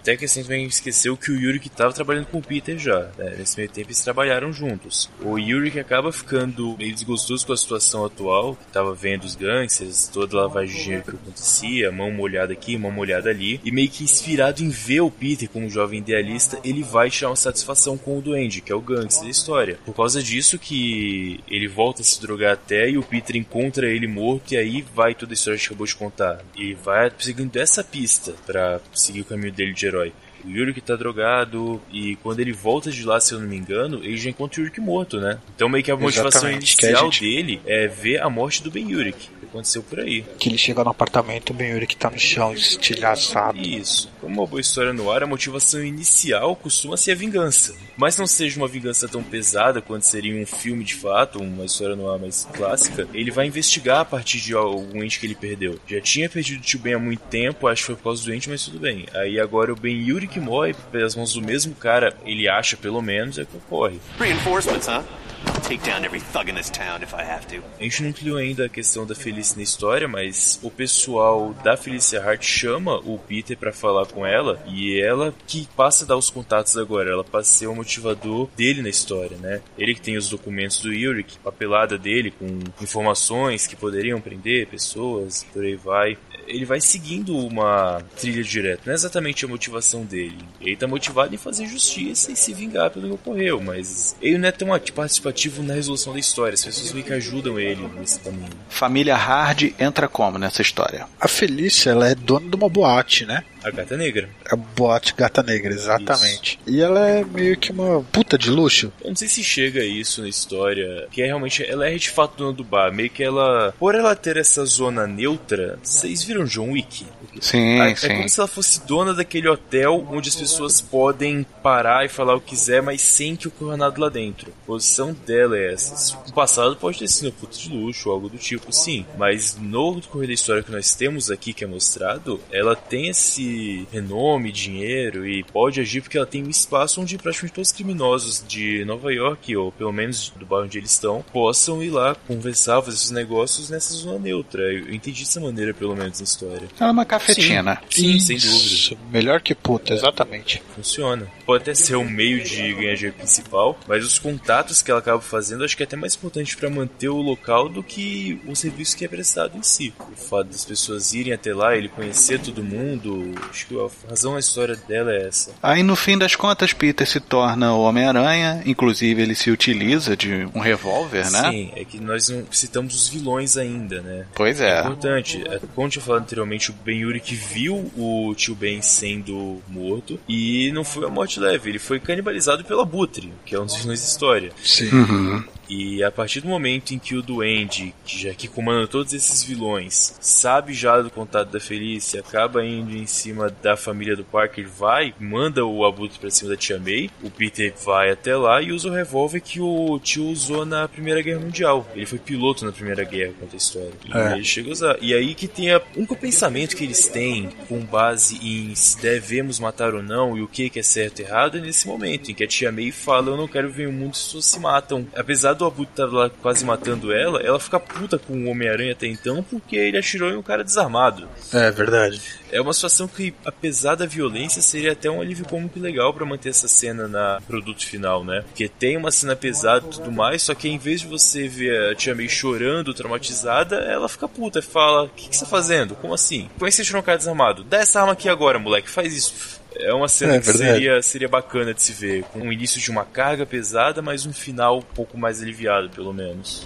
Até 0.00 0.16
que 0.16 0.24
assim 0.24 0.42
também 0.42 0.66
esqueceu 0.66 1.16
que 1.16 1.30
o 1.30 1.34
Yurik 1.38 1.68
tava 1.68 1.92
trabalhando 1.92 2.26
com 2.26 2.38
o 2.38 2.42
Peter 2.42 2.78
já. 2.78 3.08
né? 3.18 3.34
Nesse 3.38 3.56
meio 3.56 3.68
tempo 3.68 3.88
eles 3.88 4.00
trabalharam 4.02 4.51
juntos. 4.52 5.10
O 5.20 5.38
Yurik 5.38 5.78
acaba 5.78 6.12
ficando 6.12 6.76
meio 6.76 6.92
desgostoso 6.92 7.46
com 7.46 7.52
a 7.52 7.56
situação 7.56 8.04
atual, 8.04 8.56
que 8.56 8.72
tava 8.72 8.94
vendo 8.94 9.24
os 9.24 9.34
gangsters, 9.34 10.08
toda 10.08 10.36
a 10.36 10.42
lavagem 10.42 10.74
de 10.74 10.82
dinheiro 10.82 11.04
que 11.04 11.10
acontecia, 11.10 11.92
mão 11.92 12.10
molhada 12.10 12.52
aqui, 12.52 12.76
mão 12.76 12.90
molhada 12.90 13.30
ali, 13.30 13.60
e 13.64 13.70
meio 13.70 13.88
que 13.88 14.04
inspirado 14.04 14.62
em 14.62 14.68
ver 14.68 15.00
o 15.00 15.10
Peter 15.10 15.48
como 15.48 15.70
jovem 15.70 15.98
idealista, 16.00 16.58
ele 16.64 16.82
vai 16.82 17.10
tirar 17.10 17.30
uma 17.30 17.36
satisfação 17.36 17.96
com 17.96 18.18
o 18.18 18.22
Duende, 18.22 18.60
que 18.60 18.72
é 18.72 18.74
o 18.74 18.80
gangster 18.80 19.24
da 19.24 19.30
história. 19.30 19.78
Por 19.84 19.94
causa 19.94 20.22
disso 20.22 20.58
que 20.58 21.40
ele 21.48 21.68
volta 21.68 22.02
a 22.02 22.04
se 22.04 22.20
drogar 22.20 22.52
até 22.52 22.90
e 22.90 22.98
o 22.98 23.02
Peter 23.02 23.36
encontra 23.36 23.86
ele 23.86 24.06
morto 24.06 24.52
e 24.52 24.56
aí 24.56 24.84
vai 24.94 25.14
toda 25.14 25.32
a 25.32 25.34
história 25.34 25.58
que 25.58 25.66
acabou 25.66 25.86
de 25.86 25.94
contar. 25.94 26.44
E 26.56 26.74
vai 26.74 27.10
seguindo 27.18 27.56
essa 27.56 27.82
pista 27.82 28.34
pra 28.46 28.80
seguir 28.92 29.22
o 29.22 29.24
caminho 29.24 29.52
dele 29.52 29.72
de 29.72 29.86
herói. 29.86 30.12
O 30.44 30.50
Yurik 30.50 30.80
tá 30.80 30.96
drogado 30.96 31.80
e 31.92 32.16
quando 32.16 32.40
ele 32.40 32.52
volta 32.52 32.90
de 32.90 33.04
lá, 33.04 33.20
se 33.20 33.32
eu 33.34 33.40
não 33.40 33.46
me 33.48 33.56
engano, 33.56 34.00
ele 34.02 34.16
já 34.16 34.30
encontra 34.30 34.60
o 34.60 34.64
Yurik 34.64 34.80
morto, 34.80 35.20
né? 35.20 35.38
Então 35.54 35.68
meio 35.68 35.84
que 35.84 35.90
a 35.90 35.96
motivação 35.96 36.42
Exatamente, 36.48 36.72
inicial 36.82 37.04
gente- 37.10 37.20
dele 37.20 37.60
é 37.66 37.86
ver 37.86 38.20
a 38.20 38.28
morte 38.30 38.62
do 38.62 38.70
Ben 38.70 38.90
Yurik, 38.90 39.18
que 39.40 39.46
aconteceu 39.46 39.82
por 39.82 40.00
aí. 40.00 40.24
Que 40.38 40.48
ele 40.48 40.58
chega 40.58 40.82
no 40.84 40.90
apartamento, 40.90 41.50
o 41.50 41.54
Ben 41.54 41.70
Yuri 41.72 41.86
que 41.86 41.96
tá 41.96 42.10
no 42.10 42.18
chão, 42.18 42.54
estilhaçado. 42.54 43.58
Isso. 43.58 44.10
Como 44.20 44.40
uma 44.40 44.46
boa 44.46 44.60
história 44.60 44.92
no 44.92 45.10
ar, 45.10 45.22
a 45.22 45.26
motivação 45.26 45.84
inicial 45.84 46.54
costuma 46.56 46.96
ser 46.96 47.12
a 47.12 47.14
vingança. 47.14 47.74
Mas 47.96 48.16
não 48.16 48.26
seja 48.26 48.56
uma 48.58 48.68
vingança 48.68 49.08
tão 49.08 49.22
pesada 49.22 49.80
quanto 49.80 50.02
seria 50.06 50.34
um 50.34 50.46
filme 50.46 50.84
de 50.84 50.94
fato, 50.94 51.40
uma 51.40 51.64
história 51.64 51.96
no 51.96 52.10
ar 52.10 52.18
mais 52.18 52.48
clássica, 52.52 53.06
ele 53.12 53.30
vai 53.30 53.46
investigar 53.46 54.00
a 54.00 54.04
partir 54.04 54.40
de 54.40 54.54
algum 54.54 55.02
ente 55.02 55.18
que 55.20 55.26
ele 55.26 55.34
perdeu. 55.34 55.78
Já 55.86 56.00
tinha 56.00 56.28
perdido 56.28 56.58
o 56.60 56.62
tio 56.62 56.78
Ben 56.78 56.94
há 56.94 56.98
muito 56.98 57.20
tempo, 57.24 57.66
acho 57.66 57.82
que 57.82 57.86
foi 57.86 57.96
por 57.96 58.04
causa 58.04 58.24
do 58.24 58.32
ente, 58.34 58.48
mas 58.48 58.64
tudo 58.64 58.78
bem. 58.78 59.06
Aí 59.14 59.38
agora 59.38 59.72
o 59.72 59.76
Ben 59.76 59.96
Yuri 60.08 60.26
que 60.32 60.40
morre 60.40 60.74
pelas 60.90 61.14
mãos 61.14 61.34
do 61.34 61.42
mesmo 61.42 61.74
cara, 61.74 62.16
ele 62.24 62.48
acha 62.48 62.76
pelo 62.76 63.02
menos, 63.02 63.38
é 63.38 63.44
que 63.44 63.56
ocorre. 63.56 64.00
Reinforcements, 64.18 64.88
huh? 64.88 65.02
I'll 65.44 65.60
take 65.60 65.82
down 65.84 66.04
every 66.04 66.20
thug 66.20 66.48
in 66.48 66.54
this 66.54 66.70
town 66.70 67.02
if 67.02 67.12
I 67.12 67.22
have 67.22 67.46
to. 67.48 67.62
A 67.78 67.82
gente 67.82 68.02
não 68.02 68.10
incluiu 68.10 68.36
ainda 68.36 68.66
a 68.66 68.68
questão 68.68 69.04
da 69.04 69.14
Felice 69.14 69.56
na 69.56 69.62
história, 69.62 70.06
mas 70.06 70.58
o 70.62 70.70
pessoal 70.70 71.52
da 71.64 71.76
Felicia 71.76 72.22
Hart 72.22 72.44
chama 72.44 72.96
o 72.98 73.18
Peter 73.18 73.56
pra 73.56 73.72
falar 73.72 74.06
com 74.06 74.24
ela 74.24 74.62
e 74.68 75.00
ela 75.00 75.34
que 75.46 75.68
passa 75.76 76.04
a 76.04 76.06
dar 76.06 76.16
os 76.16 76.30
contatos 76.30 76.76
agora. 76.76 77.10
Ela 77.10 77.24
passa 77.24 77.50
a 77.50 77.58
ser 77.58 77.66
o 77.66 77.74
motivador 77.74 78.48
dele 78.56 78.82
na 78.82 78.88
história, 78.88 79.36
né? 79.38 79.60
Ele 79.76 79.94
que 79.94 80.00
tem 80.00 80.16
os 80.16 80.28
documentos 80.30 80.80
do 80.80 80.92
Yurik, 80.92 81.38
papelada 81.38 81.98
dele 81.98 82.30
com 82.30 82.60
informações 82.80 83.66
que 83.66 83.74
poderiam 83.74 84.20
prender 84.20 84.68
pessoas, 84.68 85.44
por 85.52 85.64
aí 85.64 85.74
vai. 85.74 86.16
Ele 86.46 86.64
vai 86.64 86.80
seguindo 86.80 87.36
uma 87.36 88.02
trilha 88.20 88.42
direta, 88.42 88.82
não 88.86 88.92
é 88.92 88.94
exatamente 88.94 89.44
a 89.44 89.48
motivação 89.48 90.04
dele. 90.04 90.38
Ele 90.60 90.76
tá 90.76 90.86
motivado 90.86 91.34
em 91.34 91.38
fazer 91.38 91.66
justiça 91.66 92.32
e 92.32 92.36
se 92.36 92.52
vingar 92.52 92.90
pelo 92.90 93.06
que 93.08 93.14
ocorreu, 93.14 93.60
mas 93.60 94.16
ele 94.20 94.38
não 94.38 94.48
é 94.48 94.52
tão 94.52 94.72
ati- 94.72 94.92
participativo 94.92 95.62
na 95.62 95.74
resolução 95.74 96.12
da 96.12 96.18
história. 96.18 96.54
As 96.54 96.64
pessoas 96.64 96.92
meio 96.92 97.04
que 97.04 97.12
ajudam 97.12 97.58
ele 97.58 97.88
nesse 97.98 98.18
caminho. 98.20 98.50
Família 98.68 99.16
Hard 99.16 99.72
entra 99.78 100.08
como 100.08 100.38
nessa 100.38 100.62
história? 100.62 101.06
A 101.20 101.28
Felícia, 101.28 101.90
ela 101.90 102.08
é 102.08 102.14
dona 102.14 102.48
de 102.48 102.56
uma 102.56 102.68
boate, 102.68 103.24
né? 103.26 103.44
A 103.64 103.70
Gata 103.70 103.96
Negra. 103.96 104.28
A 104.50 104.56
boate 104.56 105.14
Gata 105.14 105.42
Negra, 105.42 105.72
exatamente. 105.72 106.58
E 106.66 106.80
ela 106.80 107.08
é 107.08 107.24
meio 107.24 107.56
que 107.56 107.70
uma 107.70 108.02
puta 108.02 108.36
de 108.36 108.50
luxo. 108.50 108.92
Eu 109.02 109.10
não 109.10 109.16
sei 109.16 109.28
se 109.28 109.42
chega 109.44 109.80
a 109.80 109.84
isso 109.84 110.20
na 110.22 110.28
história, 110.28 111.06
que 111.10 111.22
é 111.22 111.26
realmente, 111.26 111.64
ela 111.64 111.88
é 111.88 111.94
de 111.96 112.10
fato 112.10 112.36
dona 112.36 112.52
do 112.52 112.64
bar, 112.64 112.92
meio 112.92 113.10
que 113.10 113.22
ela, 113.22 113.72
por 113.78 113.94
ela 113.94 114.14
ter 114.16 114.36
essa 114.36 114.64
zona 114.64 115.06
neutra, 115.06 115.78
vocês 115.82 116.22
viram 116.24 116.44
John 116.44 116.72
Wick? 116.72 117.06
Sim, 117.40 117.80
É, 117.80 117.90
é 117.92 117.96
sim. 117.96 118.08
como 118.08 118.28
se 118.28 118.40
ela 118.40 118.48
fosse 118.48 118.86
dona 118.86 119.14
daquele 119.14 119.48
hotel 119.48 120.06
onde 120.10 120.28
as 120.28 120.34
pessoas 120.34 120.80
podem 120.80 121.44
parar 121.62 122.04
e 122.04 122.08
falar 122.08 122.34
o 122.34 122.40
que 122.40 122.50
quiser, 122.50 122.82
mas 122.82 123.00
sem 123.00 123.34
que 123.36 123.48
ocorra 123.48 123.76
nada 123.76 123.98
lá 124.00 124.08
dentro. 124.08 124.50
A 124.62 124.66
posição 124.66 125.16
dela 125.26 125.56
é 125.56 125.72
essa. 125.72 126.16
No 126.26 126.32
passado 126.32 126.76
pode 126.76 126.98
ter 126.98 127.08
sido 127.08 127.28
um 127.28 127.32
puto 127.32 127.58
de 127.58 127.68
luxo 127.70 128.08
ou 128.08 128.14
algo 128.14 128.28
do 128.28 128.38
tipo, 128.38 128.72
sim. 128.72 129.06
Mas 129.16 129.56
no 129.56 130.00
decorrer 130.00 130.28
da 130.28 130.34
história 130.34 130.62
que 130.62 130.72
nós 130.72 130.94
temos 130.94 131.30
aqui, 131.30 131.52
que 131.52 131.64
é 131.64 131.66
mostrado, 131.66 132.40
ela 132.50 132.74
tem 132.76 133.08
esse 133.08 133.51
renome, 133.92 134.52
dinheiro 134.52 135.26
e 135.26 135.42
pode 135.44 135.80
agir 135.80 136.00
porque 136.00 136.16
ela 136.16 136.26
tem 136.26 136.44
um 136.44 136.50
espaço 136.50 137.00
onde 137.00 137.18
praticamente 137.18 137.54
todos 137.54 137.68
os 137.68 137.74
criminosos 137.74 138.44
de 138.46 138.84
Nova 138.84 139.12
York, 139.12 139.56
ou 139.56 139.72
pelo 139.72 139.92
menos 139.92 140.32
do 140.36 140.46
bairro 140.46 140.64
onde 140.64 140.78
eles 140.78 140.92
estão, 140.92 141.24
possam 141.32 141.82
ir 141.82 141.90
lá 141.90 142.14
conversar, 142.14 142.82
fazer 142.82 142.96
seus 142.96 143.10
negócios 143.10 143.70
nessa 143.70 143.94
zona 143.94 144.18
neutra. 144.18 144.62
Eu 144.62 144.92
entendi 144.92 145.24
dessa 145.24 145.40
maneira, 145.40 145.74
pelo 145.74 145.96
menos, 145.96 146.20
na 146.20 146.24
história. 146.24 146.68
Ela 146.78 146.90
é 146.90 146.92
uma 146.92 147.04
cafetina. 147.04 147.80
Sim, 147.90 148.18
sem 148.18 148.36
dúvida. 148.36 149.00
Melhor 149.10 149.40
que 149.40 149.54
puta, 149.54 149.94
exatamente. 149.94 150.62
Funciona. 150.74 151.26
Pode 151.44 151.62
até 151.62 151.74
ser 151.74 151.96
o 151.96 152.04
meio 152.04 152.42
de 152.42 152.72
ganhar 152.74 152.94
dinheiro 152.94 153.16
principal, 153.16 153.78
mas 153.86 154.04
os 154.04 154.18
contatos 154.18 154.82
que 154.82 154.90
ela 154.90 155.00
acaba 155.00 155.20
fazendo 155.20 155.64
acho 155.64 155.76
que 155.76 155.82
é 155.82 155.86
até 155.86 155.96
mais 155.96 156.14
importante 156.14 156.56
para 156.56 156.70
manter 156.70 157.08
o 157.08 157.20
local 157.20 157.68
do 157.68 157.82
que 157.82 158.40
o 158.46 158.54
serviço 158.54 158.96
que 158.96 159.04
é 159.04 159.08
prestado 159.08 159.56
em 159.56 159.62
si. 159.62 159.92
O 160.12 160.16
fato 160.16 160.48
das 160.48 160.64
pessoas 160.64 161.12
irem 161.12 161.32
até 161.32 161.54
lá, 161.54 161.76
ele 161.76 161.88
conhecer 161.88 162.40
todo 162.40 162.62
mundo, 162.62 163.34
acho 163.50 163.66
que 163.66 163.78
a 163.78 163.88
razão 164.08 164.34
da 164.34 164.40
história 164.40 164.76
dela 164.88 165.12
é 165.12 165.26
essa. 165.26 165.52
Aí 165.62 165.82
no 165.82 165.96
fim 165.96 166.16
das 166.18 166.34
contas, 166.36 166.72
Peter 166.72 167.06
se 167.06 167.20
torna 167.20 167.74
o 167.74 167.82
Homem-Aranha, 167.82 168.62
inclusive 168.66 169.22
ele 169.22 169.34
se 169.34 169.50
utiliza 169.50 170.16
de 170.16 170.48
um 170.54 170.60
revólver, 170.60 171.30
né? 171.30 171.50
Sim, 171.50 171.72
é 171.76 171.84
que 171.84 171.98
nós 172.00 172.28
não 172.28 172.44
citamos 172.50 172.94
os 172.94 173.08
vilões 173.08 173.56
ainda, 173.56 174.00
né? 174.02 174.26
Pois 174.34 174.60
É 174.60 174.78
é. 174.78 174.80
importante, 174.80 175.42
é, 175.46 175.60
como 175.74 175.86
eu 175.86 175.90
tinha 175.90 176.02
falado 176.02 176.22
anteriormente, 176.22 176.70
o 176.70 176.74
Ben 176.84 176.98
Yuri 177.00 177.20
que 177.20 177.34
viu 177.34 177.90
o 177.96 178.34
tio 178.34 178.54
Ben 178.54 178.80
sendo 178.82 179.62
morto 179.68 180.18
e 180.28 180.70
não 180.72 180.84
foi 180.84 181.06
a 181.06 181.08
morte 181.10 181.38
leve, 181.40 181.70
ele 181.70 181.78
foi 181.78 182.00
canibalizado 182.00 182.64
pelo 182.64 182.80
Abutre, 182.80 183.32
que 183.44 183.54
é 183.54 183.60
um 183.60 183.66
dos 183.66 183.76
vilões 183.76 184.00
da 184.00 184.06
história. 184.06 184.52
Sim. 184.62 184.88
Uhum. 184.92 185.44
E 185.68 186.02
a 186.02 186.10
partir 186.10 186.40
do 186.40 186.48
momento 186.48 186.92
em 186.92 186.98
que 186.98 187.14
o 187.14 187.22
Duende, 187.22 187.94
que 188.04 188.18
já 188.20 188.34
que 188.34 188.48
comanda 188.48 188.86
todos 188.86 189.12
esses 189.12 189.42
vilões, 189.42 190.14
sabe 190.20 190.74
já 190.74 191.00
do 191.00 191.10
contato 191.10 191.50
da 191.50 191.60
Felícia, 191.60 192.20
acaba 192.20 192.64
indo 192.64 192.94
em 192.96 193.06
cima 193.06 193.48
da 193.62 193.76
família 193.76 194.16
do 194.16 194.24
Parker, 194.24 194.68
vai, 194.68 195.14
manda 195.18 195.64
o 195.64 195.84
Abutre 195.84 196.18
pra 196.18 196.30
cima 196.30 196.50
da 196.50 196.56
Tia 196.56 196.78
May, 196.78 197.10
o 197.22 197.30
Peter 197.30 197.72
vai 197.84 198.10
até 198.10 198.36
lá 198.36 198.60
e 198.60 198.72
usa 198.72 198.88
o 198.88 198.92
revólver 198.92 199.40
que 199.40 199.60
o 199.60 199.98
tio 199.98 200.26
usou 200.26 200.64
na 200.64 200.86
Primeira 200.88 201.22
Guerra 201.22 201.40
Mundial. 201.40 201.86
Ele 201.94 202.06
foi 202.06 202.18
piloto 202.18 202.64
na 202.64 202.72
Primeira 202.72 203.04
Guerra, 203.04 203.32
conta 203.40 203.54
a 203.54 203.58
história. 203.58 203.92
E 204.04 204.16
É. 204.16 204.32
ele 204.34 204.44
chega 204.44 204.68
a 204.68 204.72
usar. 204.72 204.96
E 205.00 205.14
aí 205.14 205.34
que 205.34 205.48
tem 205.48 205.70
a 205.72 205.78
o 205.94 205.98
único 205.98 206.16
pensamento 206.16 206.76
que 206.76 206.84
eles 206.84 207.06
têm 207.08 207.50
com 207.68 207.80
base 207.80 208.36
em 208.36 208.74
se 208.74 209.00
devemos 209.00 209.58
matar 209.58 209.94
ou 209.94 210.02
não 210.02 210.36
e 210.36 210.42
o 210.42 210.48
que 210.48 210.70
que 210.70 210.78
é 210.78 210.82
certo 210.82 211.20
e 211.20 211.22
errado 211.24 211.58
é 211.58 211.60
nesse 211.60 211.86
momento 211.86 212.30
em 212.30 212.34
que 212.34 212.44
a 212.44 212.46
tia 212.46 212.70
May 212.72 212.90
fala 212.90 213.28
eu 213.30 213.36
não 213.36 213.46
quero 213.48 213.70
ver 213.70 213.88
um 213.88 213.92
mundo 213.92 214.16
se 214.16 214.24
pessoas 214.24 214.46
se 214.46 214.60
matam. 214.60 215.06
Apesar 215.14 215.51
do 215.54 215.64
Abutre 215.64 215.92
estar 215.92 216.06
lá 216.06 216.30
quase 216.30 216.64
matando 216.64 217.12
ela, 217.12 217.40
ela 217.40 217.60
fica 217.60 217.78
puta 217.78 218.18
com 218.18 218.32
o 218.34 218.48
Homem-Aranha 218.48 218.92
até 218.92 219.06
então 219.06 219.42
porque 219.42 219.76
ele 219.76 219.98
atirou 219.98 220.30
em 220.30 220.36
um 220.36 220.42
cara 220.42 220.64
desarmado. 220.64 221.28
É 221.52 221.70
verdade. 221.70 222.20
É 222.50 222.60
uma 222.60 222.74
situação 222.74 223.08
que, 223.08 223.34
apesar 223.46 223.94
da 223.94 224.04
violência, 224.04 224.60
seria 224.60 224.92
até 224.92 225.10
um 225.10 225.22
alívio 225.22 225.46
cômico 225.46 225.80
legal 225.80 226.12
pra 226.12 226.26
manter 226.26 226.50
essa 226.50 226.68
cena 226.68 227.08
na 227.08 227.40
produto 227.46 227.84
final, 227.84 228.22
né? 228.24 228.42
Porque 228.42 228.68
tem 228.68 228.96
uma 228.96 229.10
cena 229.10 229.34
pesada 229.34 229.86
e 229.86 229.90
tudo 229.90 230.12
mais, 230.12 230.42
só 230.42 230.54
que 230.54 230.68
em 230.68 230.76
vez 230.76 231.00
de 231.00 231.06
você 231.06 231.48
ver 231.48 231.90
a 231.90 231.94
Tia 231.94 232.14
May 232.14 232.28
chorando, 232.28 232.92
traumatizada, 232.92 233.76
ela 233.76 234.08
fica 234.08 234.28
puta 234.28 234.58
e 234.58 234.62
fala: 234.62 235.04
O 235.04 235.08
que, 235.08 235.30
que 235.30 235.36
você 235.36 235.44
tá 235.44 235.50
fazendo? 235.50 235.94
Como 235.94 236.12
assim? 236.12 236.50
Como 236.54 236.66
é 236.66 236.70
que 236.70 236.76
você 236.76 236.84
tirou 236.84 237.00
um 237.00 237.04
cara 237.04 237.16
desarmado? 237.16 237.64
Dá 237.64 237.78
essa 237.78 238.00
arma 238.00 238.12
aqui 238.12 238.28
agora, 238.28 238.58
moleque, 238.58 238.90
faz 238.90 239.16
isso. 239.16 239.61
É 239.76 239.92
uma 239.92 240.08
cena 240.08 240.34
É 240.36 240.40
que 240.40 240.46
verdade. 240.46 240.72
seria, 240.72 241.02
seria 241.02 241.28
bacana 241.28 241.72
de 241.74 241.82
se 241.82 241.92
ver, 241.92 242.24
com 242.24 242.40
o 242.40 242.52
início 242.52 242.80
de 242.80 242.90
uma 242.90 243.04
carga 243.04 243.44
pesada, 243.46 244.00
mas 244.02 244.26
um 244.26 244.32
final 244.32 244.78
um 244.78 244.82
pouco 244.82 245.18
mais 245.18 245.42
aliviado, 245.42 245.88
pelo 245.90 246.12
menos. 246.12 246.64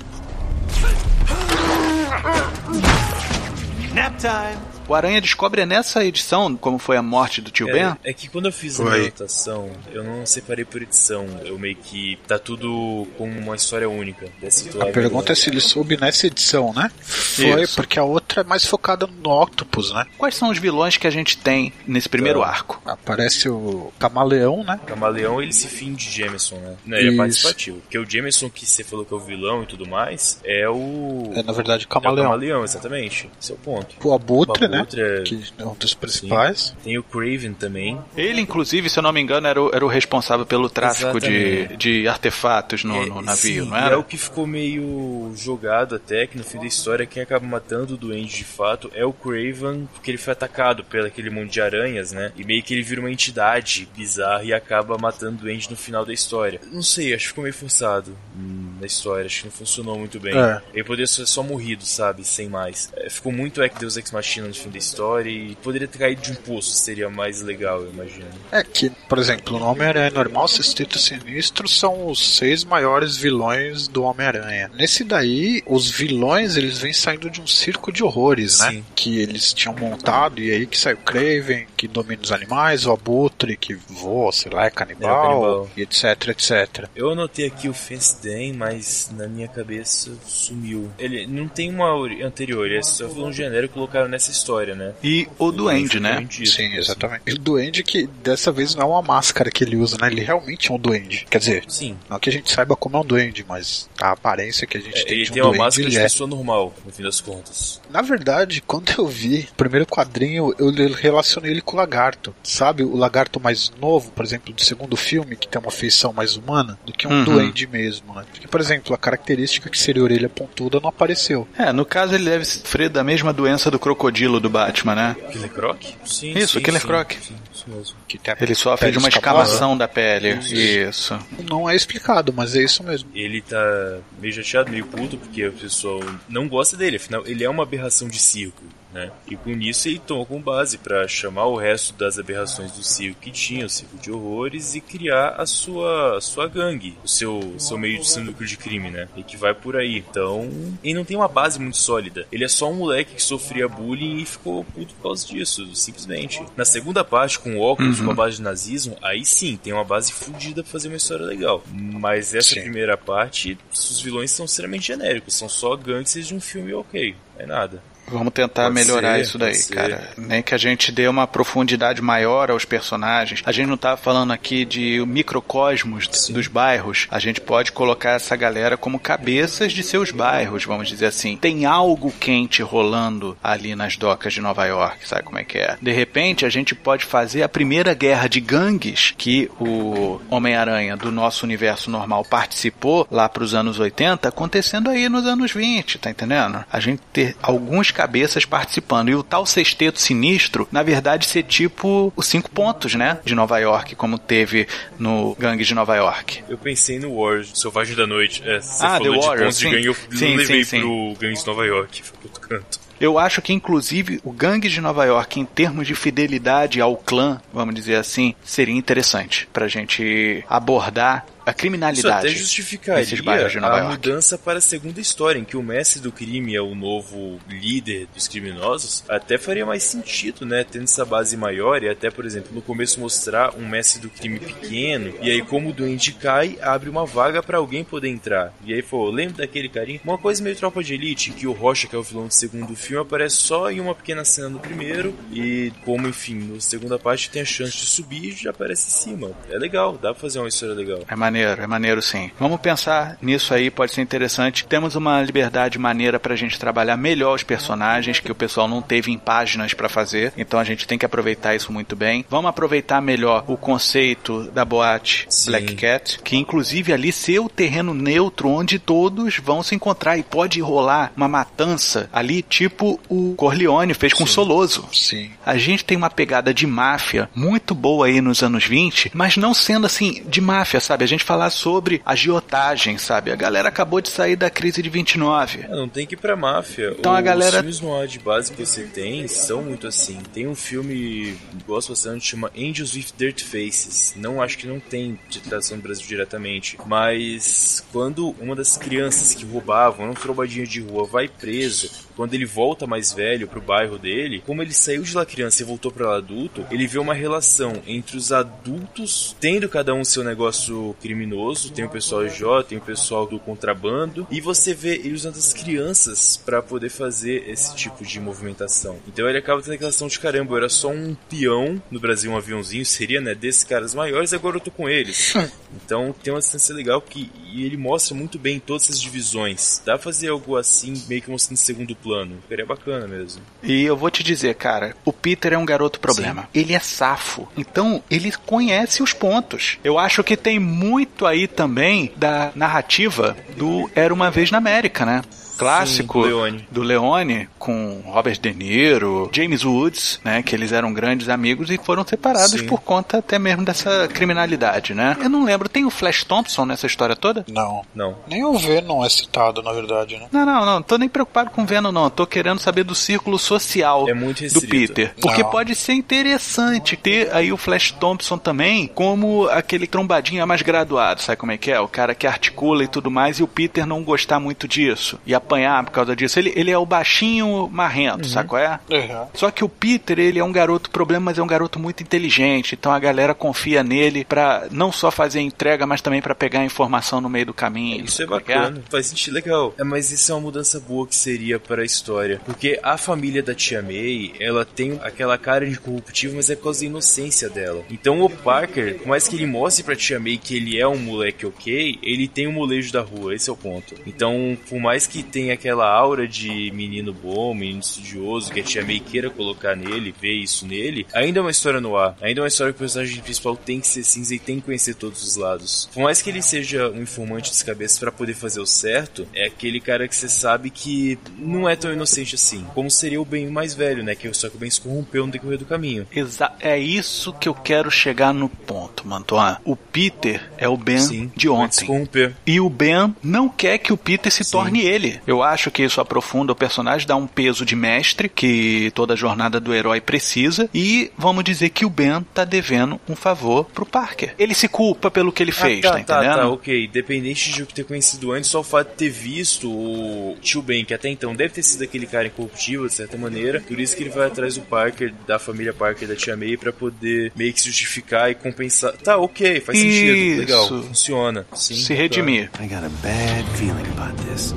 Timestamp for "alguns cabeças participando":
197.43-199.09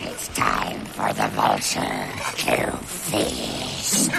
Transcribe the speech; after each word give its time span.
It's 0.00 0.28
time 0.28 0.84
for 0.86 1.12
the 1.12 1.28
vulture 1.28 2.06
to 2.38 2.76
feast. 2.86 4.10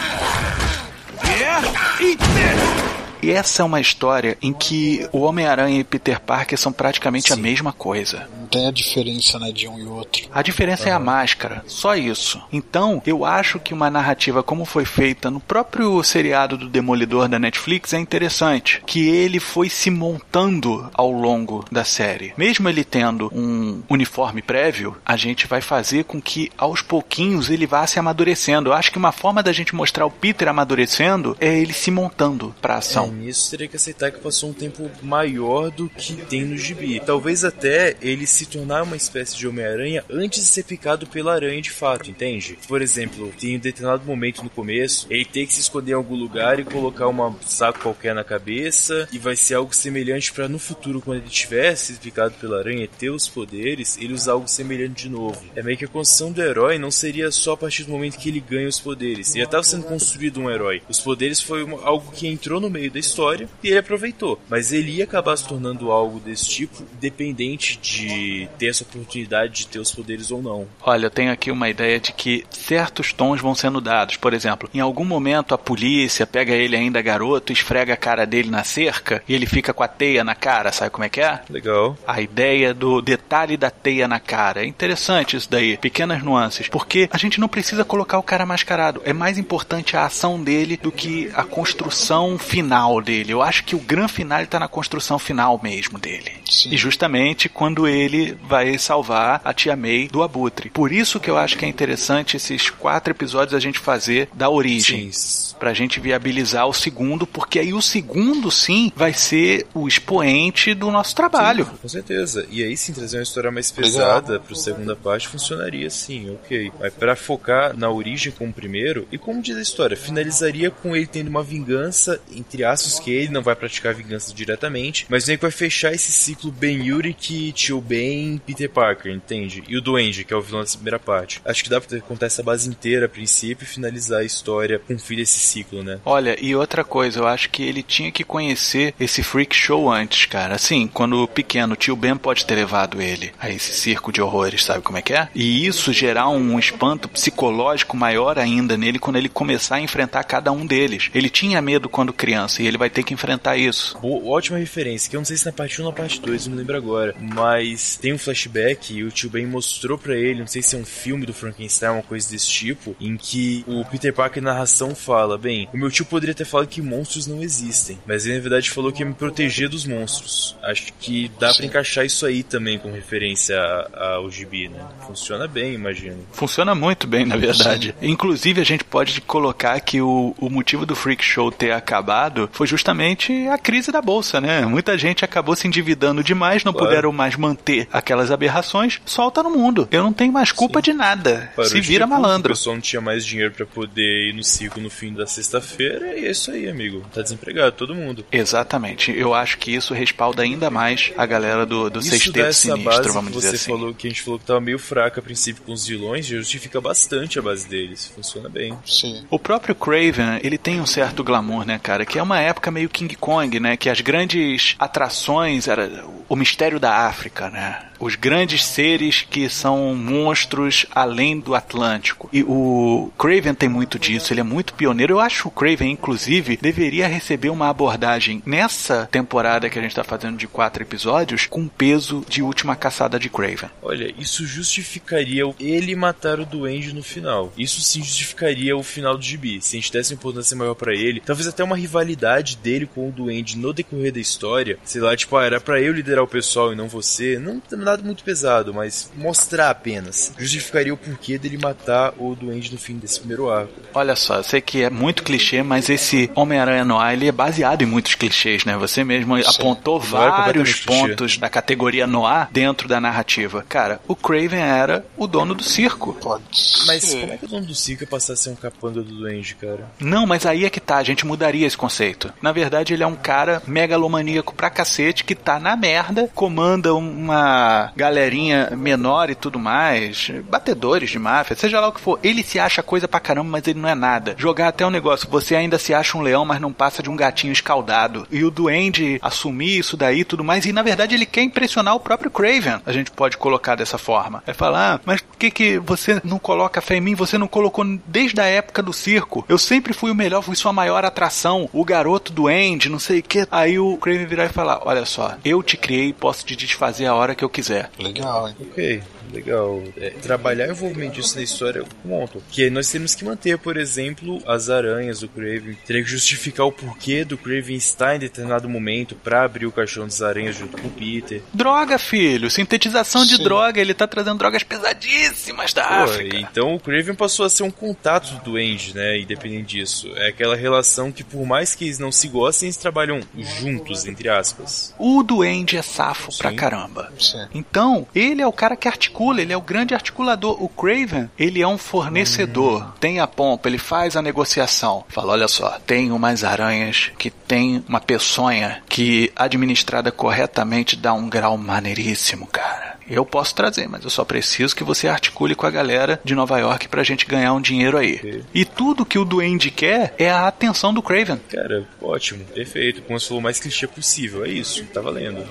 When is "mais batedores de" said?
279.60-281.20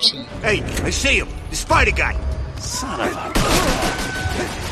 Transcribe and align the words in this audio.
Hey, 0.43 0.63
I 0.87 0.91
see 0.91 1.19
him. 1.19 1.27
The 1.49 1.55
spider 1.55 1.95
guy. 1.95 2.46
Son 2.59 2.99
of 2.99 3.15
a... 3.15 4.66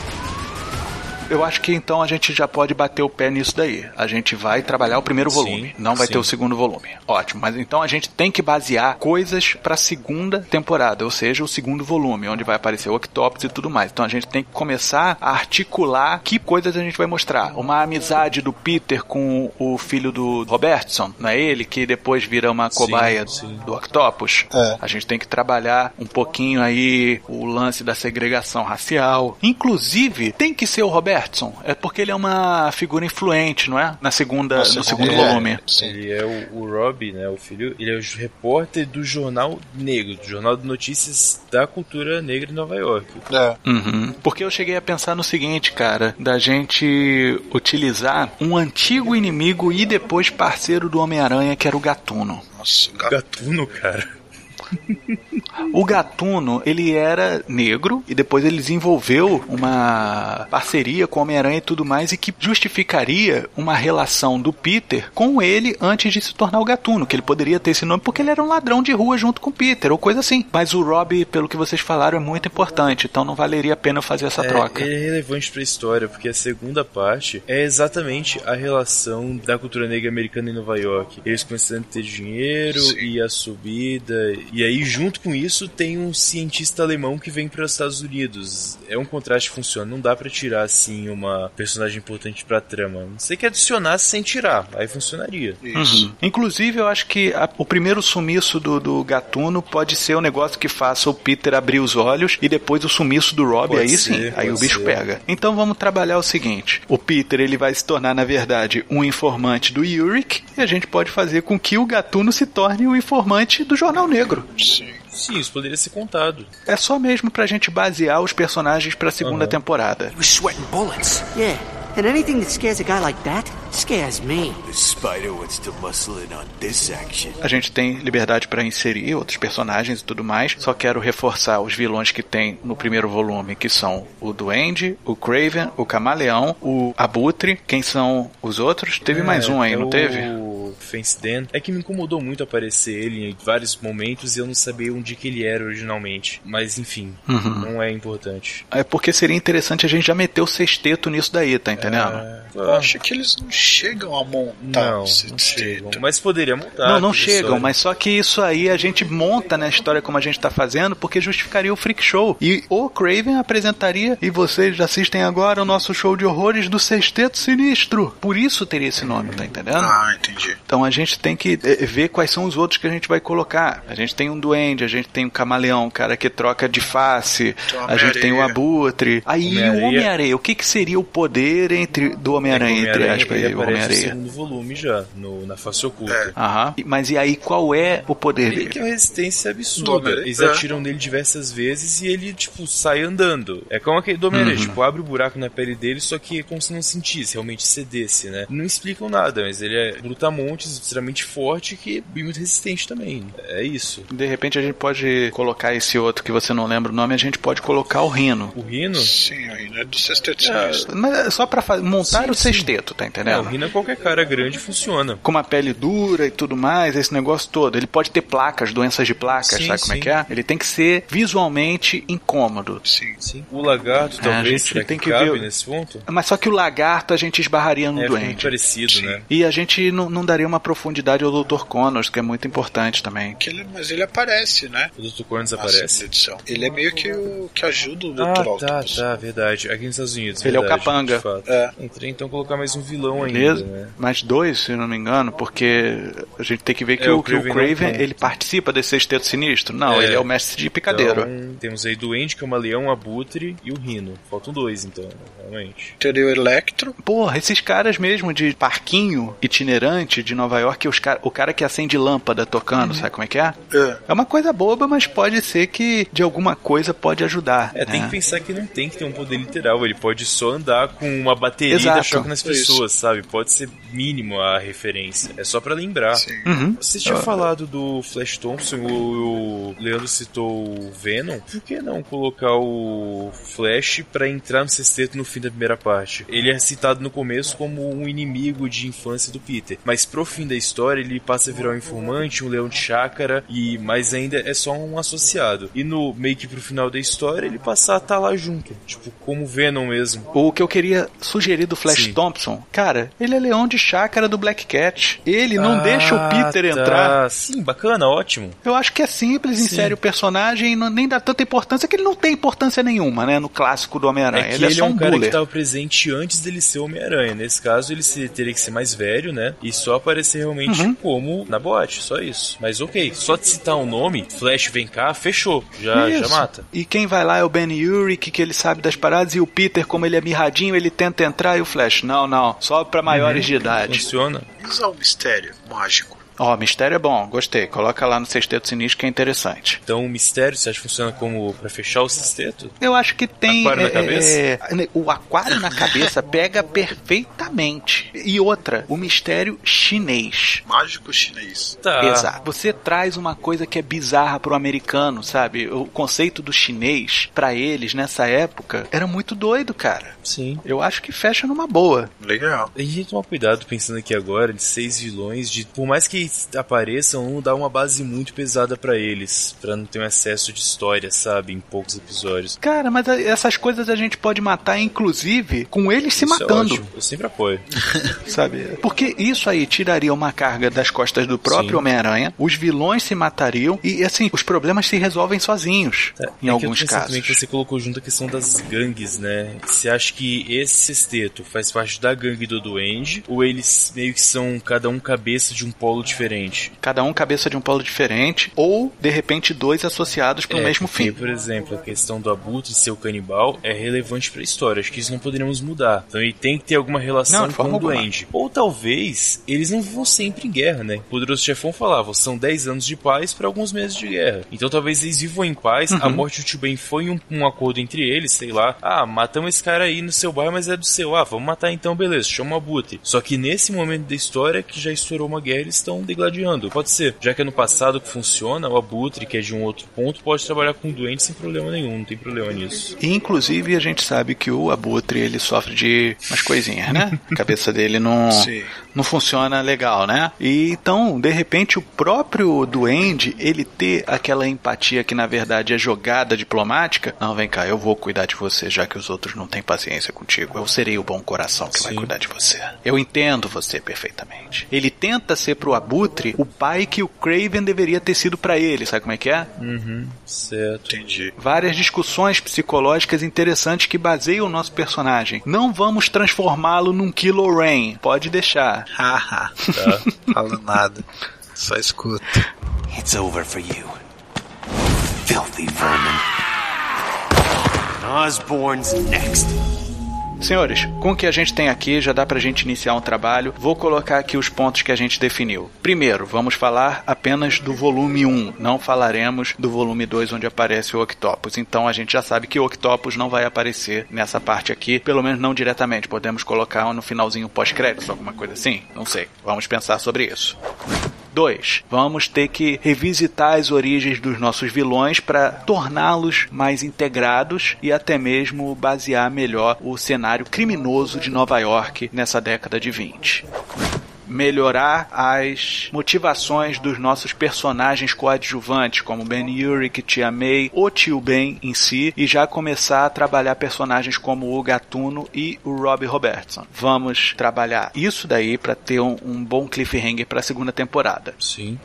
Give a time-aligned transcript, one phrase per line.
[1.30, 3.86] Eu acho que então a gente já pode bater o pé nisso daí.
[3.98, 6.14] A gente vai trabalhar o primeiro Sim, volume, não vai sim.
[6.14, 6.90] ter o segundo volume.
[7.08, 11.48] Ótimo, mas então a gente tem que basear coisas pra segunda temporada, ou seja, o
[11.48, 13.92] segundo volume, onde vai aparecer o Octopus e tudo mais.
[13.92, 17.58] Então a gente tem que começar a articular que coisas a gente vai mostrar.
[17.58, 22.52] Uma amizade do Peter com o filho do Robertson, não é ele que depois vira
[22.52, 23.60] uma Sim, cobaia sim.
[23.66, 24.46] do Octopus.
[24.54, 24.78] É.
[24.80, 29.38] A gente tem que trabalhar um pouquinho aí o lance da segregação racial.
[29.42, 31.15] Inclusive, tem que ser o Robertson.
[31.64, 33.98] É porque ele é uma figura influente, não é?
[34.02, 35.60] Na segunda, Nossa, no segundo é, volume.
[35.68, 35.88] Sim.
[35.88, 37.28] Ele é o, o Rob, né?
[37.28, 37.76] O filho.
[37.80, 42.54] Ele é o repórter do Jornal Negro, do Jornal de Notícias da Cultura Negra em
[42.54, 43.08] Nova York.
[43.32, 43.56] É.
[43.66, 44.14] Uhum.
[44.24, 49.86] Porque eu cheguei a pensar no seguinte, cara, da gente utilizar um antigo inimigo e
[49.86, 52.42] depois parceiro do Homem-Aranha, que era o Gatuno.
[52.58, 53.12] Nossa, o gato.
[53.12, 54.15] Gatuno, cara.
[55.74, 61.62] O Gatuno, ele era negro e depois ele desenvolveu uma parceria com o Homem-Aranha e
[61.62, 66.60] tudo mais e que justificaria uma relação do Peter com ele antes de se tornar
[66.60, 69.18] o Gatuno, que ele poderia ter esse nome porque ele era um ladrão de rua
[69.18, 70.46] junto com o Peter ou coisa assim.
[70.52, 74.02] Mas o Rob, pelo que vocês falaram, é muito importante, então não valeria a pena
[74.02, 74.84] fazer essa É, troca.
[74.84, 79.88] ele é relevante pra história, porque a segunda parte é exatamente a relação da cultura
[79.88, 81.22] negra americana em Nova York.
[81.26, 82.98] Eles começando a ter dinheiro Sim.
[83.00, 84.34] e a subida.
[84.56, 88.78] E aí, junto com isso, tem um cientista alemão que vem para os Estados Unidos.
[88.88, 89.86] É um contraste que funciona.
[89.92, 93.02] Não dá pra tirar, assim, uma personagem importante pra trama.
[93.02, 94.68] Não sei que adicionar sem tirar.
[94.76, 95.56] Aí funcionaria.
[95.62, 96.06] Isso.
[96.06, 96.12] Uhum.
[96.22, 100.58] Inclusive, eu acho que a- o primeiro sumiço do, do Gatuno pode ser o negócio
[100.58, 103.90] que faça o Peter abrir os olhos e depois o sumiço do Rob, Pode aí
[103.90, 104.86] ser, sim, aí o bicho ser.
[104.86, 105.22] pega.
[105.28, 109.74] Então vamos trabalhar o seguinte: o Peter ele vai se tornar, na verdade, um informante
[109.74, 113.64] do Yurik e a gente pode fazer com que o Gatuno se torne um informante
[113.66, 114.45] do Jornal Negro.
[114.58, 114.94] Sim.
[115.10, 116.46] Sim, isso poderia ser contado.
[116.68, 119.50] É só mesmo pra gente basear os personagens pra segunda Aham.
[119.50, 120.12] temporada.
[120.18, 121.24] Was sweating bullets.
[121.36, 121.60] Yeah,
[121.98, 124.54] and anything that scares a guy like that scares me.
[124.68, 127.32] The spider wants to muscle in on this action.
[127.42, 130.56] A gente tem liberdade para inserir outros personagens e tudo mais.
[130.60, 135.16] Só quero reforçar os vilões que tem no primeiro volume, que são o Duende, o
[135.16, 137.60] Craven, o Camaleão, o Abutre.
[137.68, 139.00] Quem são os outros?
[139.00, 140.20] Teve mais um aí, é não o teve?
[140.80, 141.46] Fence Dan.
[141.54, 145.16] É que me incomodou muito aparecer ele em vários momentos e eu não sabia onde
[145.16, 146.42] que ele era originalmente.
[146.46, 147.50] Mas enfim, Uhum.
[147.60, 148.66] não é importante.
[148.72, 151.85] É porque seria interessante a gente já meter o sexteto nisso daí, tá entendendo?
[151.88, 155.92] É, Eu acho que eles não chegam a montar não, esse não chegam.
[156.00, 156.88] Mas poderia montar.
[156.88, 157.60] Não, não chegam, história.
[157.60, 160.96] mas só que isso aí a gente monta na história como a gente tá fazendo,
[160.96, 162.38] porque justificaria o Freak Show.
[162.40, 167.38] E o Craven apresentaria, e vocês assistem agora o nosso show de horrores do Sexteto
[167.38, 168.16] Sinistro.
[168.22, 169.78] Por isso teria esse nome, tá entendendo?
[169.80, 170.58] Ah, entendi.
[170.66, 173.20] Então a gente tem que eh, ver quais são os outros que a gente vai
[173.20, 173.84] colocar.
[173.88, 176.80] A gente tem um duende, a gente tem um camaleão, um cara que troca de
[176.80, 177.56] face,
[177.88, 178.52] a gente tem o Homem-Areia.
[178.52, 179.24] abutre.
[179.26, 179.88] Aí o Homem-Areia.
[179.88, 183.56] Homem-Areia, o que, que seria o poder entre do Homem-Aranha, entre Homem-Aranha, aspas, ele e
[183.56, 184.00] o Homem-Areia?
[184.10, 186.34] segundo volume já, no, na face oculta.
[186.36, 186.74] Aham.
[186.78, 188.70] E- Mas e aí qual é o poder Ele dele?
[188.70, 189.92] tem uma resistência absurda.
[189.92, 190.46] Homem-Aranha, Eles é.
[190.46, 193.66] atiram nele diversas vezes e ele, tipo, sai andando.
[193.70, 194.62] É como aquele do Homem-Aranha, Uhum.
[194.62, 197.66] tipo, abre o buraco na pele dele, só que é como se não sentisse, realmente
[197.66, 198.46] cedesse, né?
[198.50, 203.24] Não explicam nada, mas ele é brutamontes, extremamente forte que e muito resistente também.
[203.48, 204.04] É isso.
[204.12, 207.18] De repente a gente pode colocar esse outro que você não lembra o nome, a
[207.18, 208.52] gente pode colocar o Rino.
[208.56, 208.96] O Rino.
[208.96, 209.84] Sim, aí, né?
[209.84, 210.72] Do sexteto É.
[210.94, 212.42] Mas é só pra montar Sim, o sim.
[212.44, 213.44] sexteto, tá É, o entendendo?
[213.50, 215.18] Rino é qualquer cara grande funciona.
[215.22, 217.76] Com uma pele dura e tudo mais, esse negócio todo.
[217.78, 220.26] Ele pode ter placas, doenças de placas, Sim, sabe como é que é?
[220.30, 222.82] Ele tem que ser visualmente incômodo.
[222.84, 223.14] Sim.
[223.20, 223.46] Sim.
[223.52, 226.02] O lagarto, É, a talvez, gente será tem que, que cabe ver- nesse ponto?
[226.08, 228.44] Mas só que o lagarto a gente esbarraria no É, doente.
[228.44, 229.22] parecido, né?
[229.30, 231.64] E a gente não, não daria uma profundidade ao Dr.
[231.66, 233.36] Connors, que é muito importante também.
[233.36, 234.90] Que ele, mas ele aparece, né?
[234.98, 235.24] O Dr.
[235.30, 235.88] Na aparece.
[235.88, 236.38] segunda edição.
[236.48, 238.22] Ele é meio que o que ajuda o Dr.
[238.22, 238.96] Ah, tá, Octopus.
[238.96, 239.70] tá, verdade.
[239.72, 240.46] Aqui nos Estados Unidos.
[240.46, 241.22] Ele é o verdade, capanga.
[241.56, 241.72] É.
[241.80, 243.64] Entrei então colocar mais um vilão Beleza?
[243.64, 243.88] ainda, né?
[243.98, 245.98] Mais dois, se não me engano, porque
[246.38, 248.90] a gente tem que ver que É, o, o que o Craven, ele participa desse
[248.90, 249.76] sexteto sinistro.
[249.76, 250.06] Não, É.
[250.06, 251.22] ele é o mestre de picadeiro.
[251.22, 254.14] Então, temos aí Duende, Camaleão, Abutre e o Rino.
[254.30, 255.08] Faltam dois, então,
[255.50, 255.96] realmente.
[256.00, 256.94] Teria o Electro.
[257.04, 261.64] Porra, esses caras mesmo de parquinho itinerante de Nova York, os cara, o cara que
[261.64, 263.54] acende lâmpada tocando, sabe como é que é?
[263.74, 263.98] É.
[264.08, 267.72] É uma coisa boba, mas pode ser que de alguma coisa pode ajudar.
[267.76, 268.06] É, tem né?
[268.06, 271.08] que pensar que não tem que ter um poder literal, ele pode só andar com
[271.20, 271.98] uma bateria e Exato.
[271.98, 272.48] dar choque nas Isso.
[272.48, 273.24] pessoas, sabe?
[273.24, 275.34] Pode ser mínimo a referência.
[275.38, 276.16] É só pra lembrar.
[276.46, 276.78] Uhum.
[276.80, 281.40] Você tinha falado do Flash Thompson, o, o Leandro citou o Venom.
[281.40, 286.26] Por que não colocar o Flash pra entrar no sexteto no fim da primeira parte?
[286.28, 290.48] Ele é citado no começo como um inimigo de infância do Peter, mas pro fim
[290.48, 294.38] da história ele passa a virar um informante, um leão de chácara, e mas ainda
[294.40, 295.70] é só um associado.
[295.74, 299.12] E no meio que pro final da história ele passa a estar lá junto, tipo
[299.22, 300.24] como Venom mesmo.
[300.34, 302.14] O que eu queria sugerir do Flash Sim.
[302.14, 305.22] Thompson, cara, ele é leão de chácara do Black Cat.
[305.26, 306.82] Ele não deixa o Ah, Peter tá.
[306.82, 307.32] entrar.
[307.32, 308.52] Sim, bacana, ótimo.
[308.64, 312.04] Eu acho que é simples, insere o personagem e nem dá tanta importância, que ele
[312.04, 313.40] não tem importância nenhuma, né?
[313.40, 314.46] No clássico do Homem-Aranha.
[314.46, 315.28] É que ele é só um, cara que buller.
[315.30, 317.36] estava presente antes dele ser Homem-Aranha.
[317.36, 319.54] Nesse caso, ele teria que ser mais velho, né?
[319.62, 320.94] E só aparecer realmente Uhum.
[320.96, 322.58] como na boate, só isso.
[322.60, 325.64] Mas ok, só de citar um nome, Flash vem cá, fechou.
[325.82, 326.64] Já, já mata.
[326.74, 329.48] E quem vai lá é o Ben Urich, que ele sabe das paradas, e o
[329.48, 332.04] Peter, como ele é mirradinho, ele tenta entrar e o Flash.
[332.04, 334.00] Não, não, só pra maiores de idade.
[334.00, 334.42] Funciona.
[334.62, 336.15] E usar o mistério mágico.
[336.38, 337.68] Ó, mistério é bom, gostei.
[337.68, 339.82] Coloca lá no Sexteto Sinistro que é interessante.
[339.84, 342.70] Então o mistério, você acha que funciona como pra fechar o sexteto?
[342.82, 343.62] Eu acho que tem.
[343.62, 344.30] Aquário na é, cabeça?
[344.40, 348.12] é, o aquário na cabeça pega perfeitamente.
[348.14, 350.62] E outra, o mistério chinês.
[350.66, 351.78] Mágico chinês.
[351.82, 352.04] Tá.
[352.06, 352.42] Exato.
[352.46, 355.68] Você traz uma coisa que é bizarra pro americano, sabe?
[355.68, 360.16] O conceito do chinês, pra eles, nessa época, era muito doido, cara.
[360.24, 360.60] Sim.
[360.66, 362.10] Eu acho que fecha numa boa.
[362.22, 362.72] Legal.
[362.76, 366.08] A gente tem que tomar cuidado pensando aqui agora de seis vilões, de por mais
[366.08, 366.25] que
[366.56, 370.60] apareçam, não dá uma base muito pesada pra eles, pra não ter um excesso de
[370.60, 372.58] história, sabe, em poucos episódios.
[372.60, 376.74] Cara, mas essas coisas a gente pode matar, inclusive, com eles se Isso é matando,
[376.74, 376.88] ótimo.
[376.96, 377.60] Eu sempre apoio.
[378.28, 378.78] sabe?
[378.82, 381.78] Porque isso aí tiraria uma carga das costas do próprio.
[381.78, 386.30] Homem-Aranha, os vilões se matariam e, assim, os problemas se resolvem sozinhos, É, em é
[386.40, 387.08] que eu alguns pensando casos.
[387.08, 389.56] também que você colocou junto a questão das gangues, né?
[389.66, 393.24] Você acha que esse sexteto faz parte da gangue do Duende?
[393.28, 396.72] Ou eles meio que são cada um cabeça de um polo diferente?
[396.82, 400.64] Cada um cabeça de um polo diferente, ou, de repente, dois associados para o É,
[400.64, 401.12] mesmo porque, fim.
[401.12, 404.80] por exemplo, a questão do Abutre ser o canibal é relevante pra história.
[404.80, 406.06] Acho que isso não poderíamos mudar.
[406.08, 407.80] Então ele tem que ter alguma relação Não, com o.
[407.80, 408.28] Duende.
[408.32, 410.96] Ou talvez eles não vão sempre em guerra, né?
[410.98, 414.42] O poderoso chefão falava, são 10 anos de paz para alguns meses de guerra.
[414.52, 415.92] Então talvez eles vivam em paz.
[415.92, 416.14] A Uhum.
[416.16, 418.78] morte do Tio Ben foi um, um acordo entre eles, sei lá.
[418.82, 421.16] Ah, matamos esse cara aí no seu bairro, mas é do seu.
[421.16, 423.00] Ah, vamos matar então, beleza, chama o Abutre.
[423.04, 426.70] Só que nesse momento da história que já estourou uma guerra, eles estão degladiando.
[426.70, 427.16] Pode ser.
[427.20, 430.24] Já que é no passado que funciona, o Abutre, que é de um outro ponto,
[430.24, 432.98] pode trabalhar com o doente sem problema nenhum, não tem problema nisso.
[433.02, 437.20] E, inclusive, a gente sabe que o Abutre, ele sofre de umas coisinhas, né?
[437.32, 438.64] A cabeça dele não, Sim.
[438.94, 440.32] não funciona legal, né?
[440.40, 445.78] E então, de repente, o próprio Duende, ele ter aquela empatia que, na verdade, é
[445.78, 447.16] jogada diplomática.
[447.20, 450.14] Não, vem cá, eu vou cuidar de você, já que os outros não têm paciência
[450.14, 450.58] contigo.
[450.58, 451.98] Eu serei o bom coração que vai Sim.
[451.98, 452.62] cuidar de você.
[452.84, 454.68] Eu entendo você perfeitamente.
[454.72, 455.95] Ele tenta ser pro Abutre
[456.38, 459.48] o pai que o Craven deveria ter sido pra ele, sabe como é que é?
[459.60, 460.96] Uhum, certo.
[460.96, 461.34] Entendi.
[461.38, 465.42] várias discussões psicológicas interessantes que baseiam o nosso personagem.
[465.46, 468.86] Não vamos transformá-lo num Kylo Ren, pode deixar.
[468.96, 469.52] Haha.
[469.74, 470.02] Tá?
[470.34, 471.04] Falo nada.
[471.54, 472.24] Só escuto.
[472.98, 473.86] It's over for you.
[475.26, 476.20] Filthy vermin.
[478.04, 479.75] Osborne's next.
[480.46, 483.52] Senhores, com o que a gente tem aqui, já dá pra gente iniciar um trabalho.
[483.58, 485.72] Vou colocar aqui os pontos que a gente definiu.
[485.82, 488.54] Primeiro, vamos falar apenas do volume 1.
[488.60, 491.58] Não falaremos do volume 2, onde aparece o Octopus.
[491.58, 495.24] Então a gente já sabe que o Octopus não vai aparecer nessa parte aqui, pelo
[495.24, 496.08] menos não diretamente.
[496.08, 498.84] Podemos colocar no finalzinho pós-créditos, alguma coisa assim?
[498.94, 499.28] Não sei.
[499.44, 500.56] Vamos pensar sobre isso.
[501.36, 501.84] 2.
[501.92, 508.18] Vamos ter que revisitar as origens dos nossos vilões para torná-los mais integrados e até
[508.18, 513.46] mesmo basear melhor o cenário criminoso de Nova York nessa década de 20
[514.28, 521.60] melhorar as motivações dos nossos personagens coadjuvantes, como Ben Urich, Tia May, o Tio Ben
[521.62, 526.66] em si, e já começar a trabalhar personagens como o Gatuno e o Robbie Robertson.
[526.72, 531.34] Vamos trabalhar isso daí para ter um, um bom cliffhanger para a segunda temporada.
[531.40, 531.80] Sim.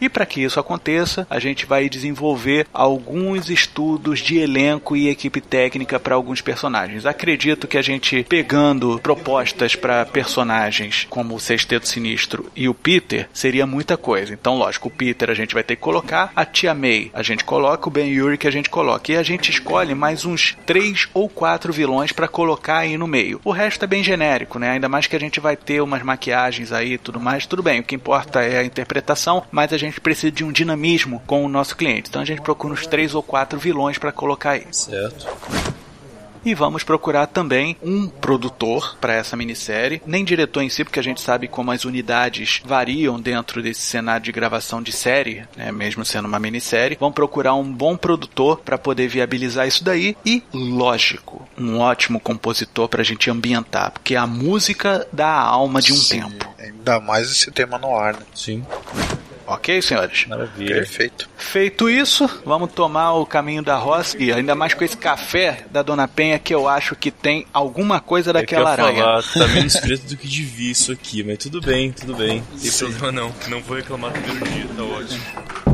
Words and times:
E 0.00 0.08
para 0.08 0.26
que 0.26 0.42
isso 0.42 0.60
aconteça, 0.60 1.26
a 1.28 1.38
gente 1.38 1.66
vai 1.66 1.88
desenvolver 1.88 2.66
alguns 2.72 3.50
estudos 3.50 4.20
de 4.20 4.38
elenco 4.38 4.96
e 4.96 5.08
equipe 5.08 5.40
técnica 5.40 5.98
para 5.98 6.14
alguns 6.14 6.40
personagens. 6.40 7.06
Acredito 7.06 7.66
que 7.66 7.78
a 7.78 7.82
gente 7.82 8.24
pegando 8.28 8.98
propostas 9.00 9.74
para 9.74 10.04
personagens 10.04 11.06
como 11.08 11.34
o 11.34 11.40
Sexteto 11.40 11.88
Sinistro 11.88 12.50
e 12.54 12.68
o 12.68 12.74
Peter 12.74 13.28
seria 13.32 13.66
muita 13.66 13.96
coisa. 13.96 14.32
Então, 14.32 14.56
lógico, 14.56 14.88
o 14.88 14.90
Peter 14.90 15.30
a 15.30 15.34
gente 15.34 15.54
vai 15.54 15.62
ter 15.62 15.76
que 15.76 15.82
colocar, 15.82 16.32
a 16.34 16.44
Tia 16.44 16.74
May 16.74 17.10
a 17.12 17.22
gente 17.22 17.44
coloca, 17.44 17.88
o 17.88 17.92
Ben 17.92 18.08
Yuri 18.08 18.38
que 18.38 18.48
a 18.48 18.50
gente 18.50 18.70
coloca. 18.70 19.12
E 19.12 19.16
a 19.16 19.22
gente 19.22 19.50
escolhe 19.50 19.94
mais 19.94 20.24
uns 20.24 20.56
três 20.66 21.08
ou 21.14 21.28
quatro 21.28 21.72
vilões 21.72 22.12
para 22.12 22.28
colocar 22.28 22.78
aí 22.78 22.96
no 22.96 23.06
meio. 23.06 23.40
O 23.44 23.50
resto 23.50 23.84
é 23.84 23.88
bem 23.88 24.02
genérico, 24.02 24.58
né? 24.58 24.70
Ainda 24.70 24.88
mais 24.88 25.06
que 25.06 25.16
a 25.16 25.20
gente 25.20 25.40
vai 25.40 25.56
ter 25.56 25.80
umas 25.80 26.02
maquiagens 26.02 26.72
aí 26.72 26.94
e 26.94 26.98
tudo 26.98 27.20
mais. 27.20 27.46
Tudo 27.46 27.62
bem, 27.62 27.80
o 27.80 27.82
que 27.82 27.94
importa 27.94 28.42
é 28.42 28.58
a 28.58 28.64
interpretação, 28.64 29.44
mas 29.50 29.72
a 29.72 29.78
gente 29.84 30.00
precisa 30.00 30.30
de 30.30 30.44
um 30.44 30.52
dinamismo 30.52 31.22
com 31.26 31.44
o 31.44 31.48
nosso 31.48 31.76
cliente. 31.76 32.08
Então 32.08 32.22
a 32.22 32.24
gente 32.24 32.40
procura 32.40 32.74
uns 32.74 32.86
três 32.86 33.14
ou 33.14 33.22
quatro 33.22 33.58
vilões 33.58 33.98
para 33.98 34.12
colocar 34.12 34.52
aí. 34.52 34.66
Certo. 34.72 35.26
E 36.44 36.54
vamos 36.54 36.84
procurar 36.84 37.26
também 37.26 37.74
um 37.82 38.06
produtor 38.06 38.98
para 39.00 39.14
essa 39.14 39.34
minissérie, 39.34 40.02
nem 40.06 40.22
diretor 40.22 40.60
em 40.60 40.68
si, 40.68 40.84
porque 40.84 41.00
a 41.00 41.02
gente 41.02 41.22
sabe 41.22 41.48
como 41.48 41.70
as 41.70 41.86
unidades 41.86 42.60
variam 42.66 43.18
dentro 43.18 43.62
desse 43.62 43.80
cenário 43.80 44.24
de 44.24 44.30
gravação 44.30 44.82
de 44.82 44.92
série, 44.92 45.46
né, 45.56 45.72
mesmo 45.72 46.04
sendo 46.04 46.28
uma 46.28 46.38
minissérie. 46.38 46.98
Vamos 47.00 47.14
procurar 47.14 47.54
um 47.54 47.72
bom 47.72 47.96
produtor 47.96 48.60
para 48.60 48.76
poder 48.76 49.08
viabilizar 49.08 49.66
isso 49.66 49.82
daí 49.82 50.14
e, 50.24 50.42
lógico, 50.52 51.48
um 51.56 51.78
ótimo 51.78 52.20
compositor 52.20 52.88
para 52.88 53.00
a 53.00 53.04
gente 53.04 53.30
ambientar, 53.30 53.90
porque 53.92 54.14
a 54.14 54.26
música 54.26 55.06
dá 55.10 55.28
a 55.28 55.40
alma 55.40 55.80
de 55.80 55.94
um 55.94 55.96
Sim, 55.96 56.20
tempo. 56.20 56.54
Ainda 56.58 57.00
mais 57.00 57.30
esse 57.30 57.50
tema 57.50 57.78
no 57.78 57.96
ar, 57.96 58.14
né? 58.14 58.26
Sim. 58.34 58.62
Ok, 59.46 59.82
senhores? 59.82 60.26
Maravilha. 60.26 60.76
Perfeito. 60.76 61.28
Feito 61.36 61.88
isso, 61.88 62.28
vamos 62.44 62.72
tomar 62.72 63.12
o 63.14 63.26
caminho 63.26 63.62
da 63.62 63.76
roça 63.76 64.16
e 64.18 64.32
ainda 64.32 64.54
mais 64.54 64.74
com 64.74 64.84
esse 64.84 64.96
café 64.96 65.64
da 65.70 65.82
Dona 65.82 66.08
Penha 66.08 66.38
que 66.38 66.54
eu 66.54 66.68
acho 66.68 66.96
que 66.96 67.10
tem 67.10 67.46
alguma 67.52 68.00
coisa 68.00 68.32
daquela 68.32 68.70
eu 68.70 68.72
aranha. 68.84 69.02
falar, 69.02 69.22
tá 69.22 69.48
menos 69.48 69.76
preto 69.80 70.06
do 70.06 70.16
que 70.16 70.26
devia 70.28 70.70
isso 70.72 70.92
aqui, 70.92 71.22
mas 71.22 71.38
tudo 71.38 71.60
bem, 71.60 71.92
tudo 71.92 72.14
bem. 72.14 72.42
Não 72.52 72.58
tem 72.58 72.70
problema 72.70 73.12
não. 73.12 73.34
Não 73.48 73.60
vou 73.60 73.76
reclamar 73.76 74.12
do 74.12 74.20
primeiro 74.20 74.50
dia, 74.50 74.66
tá 74.76 74.82
ótimo. 74.82 75.73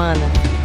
semana. 0.01 0.60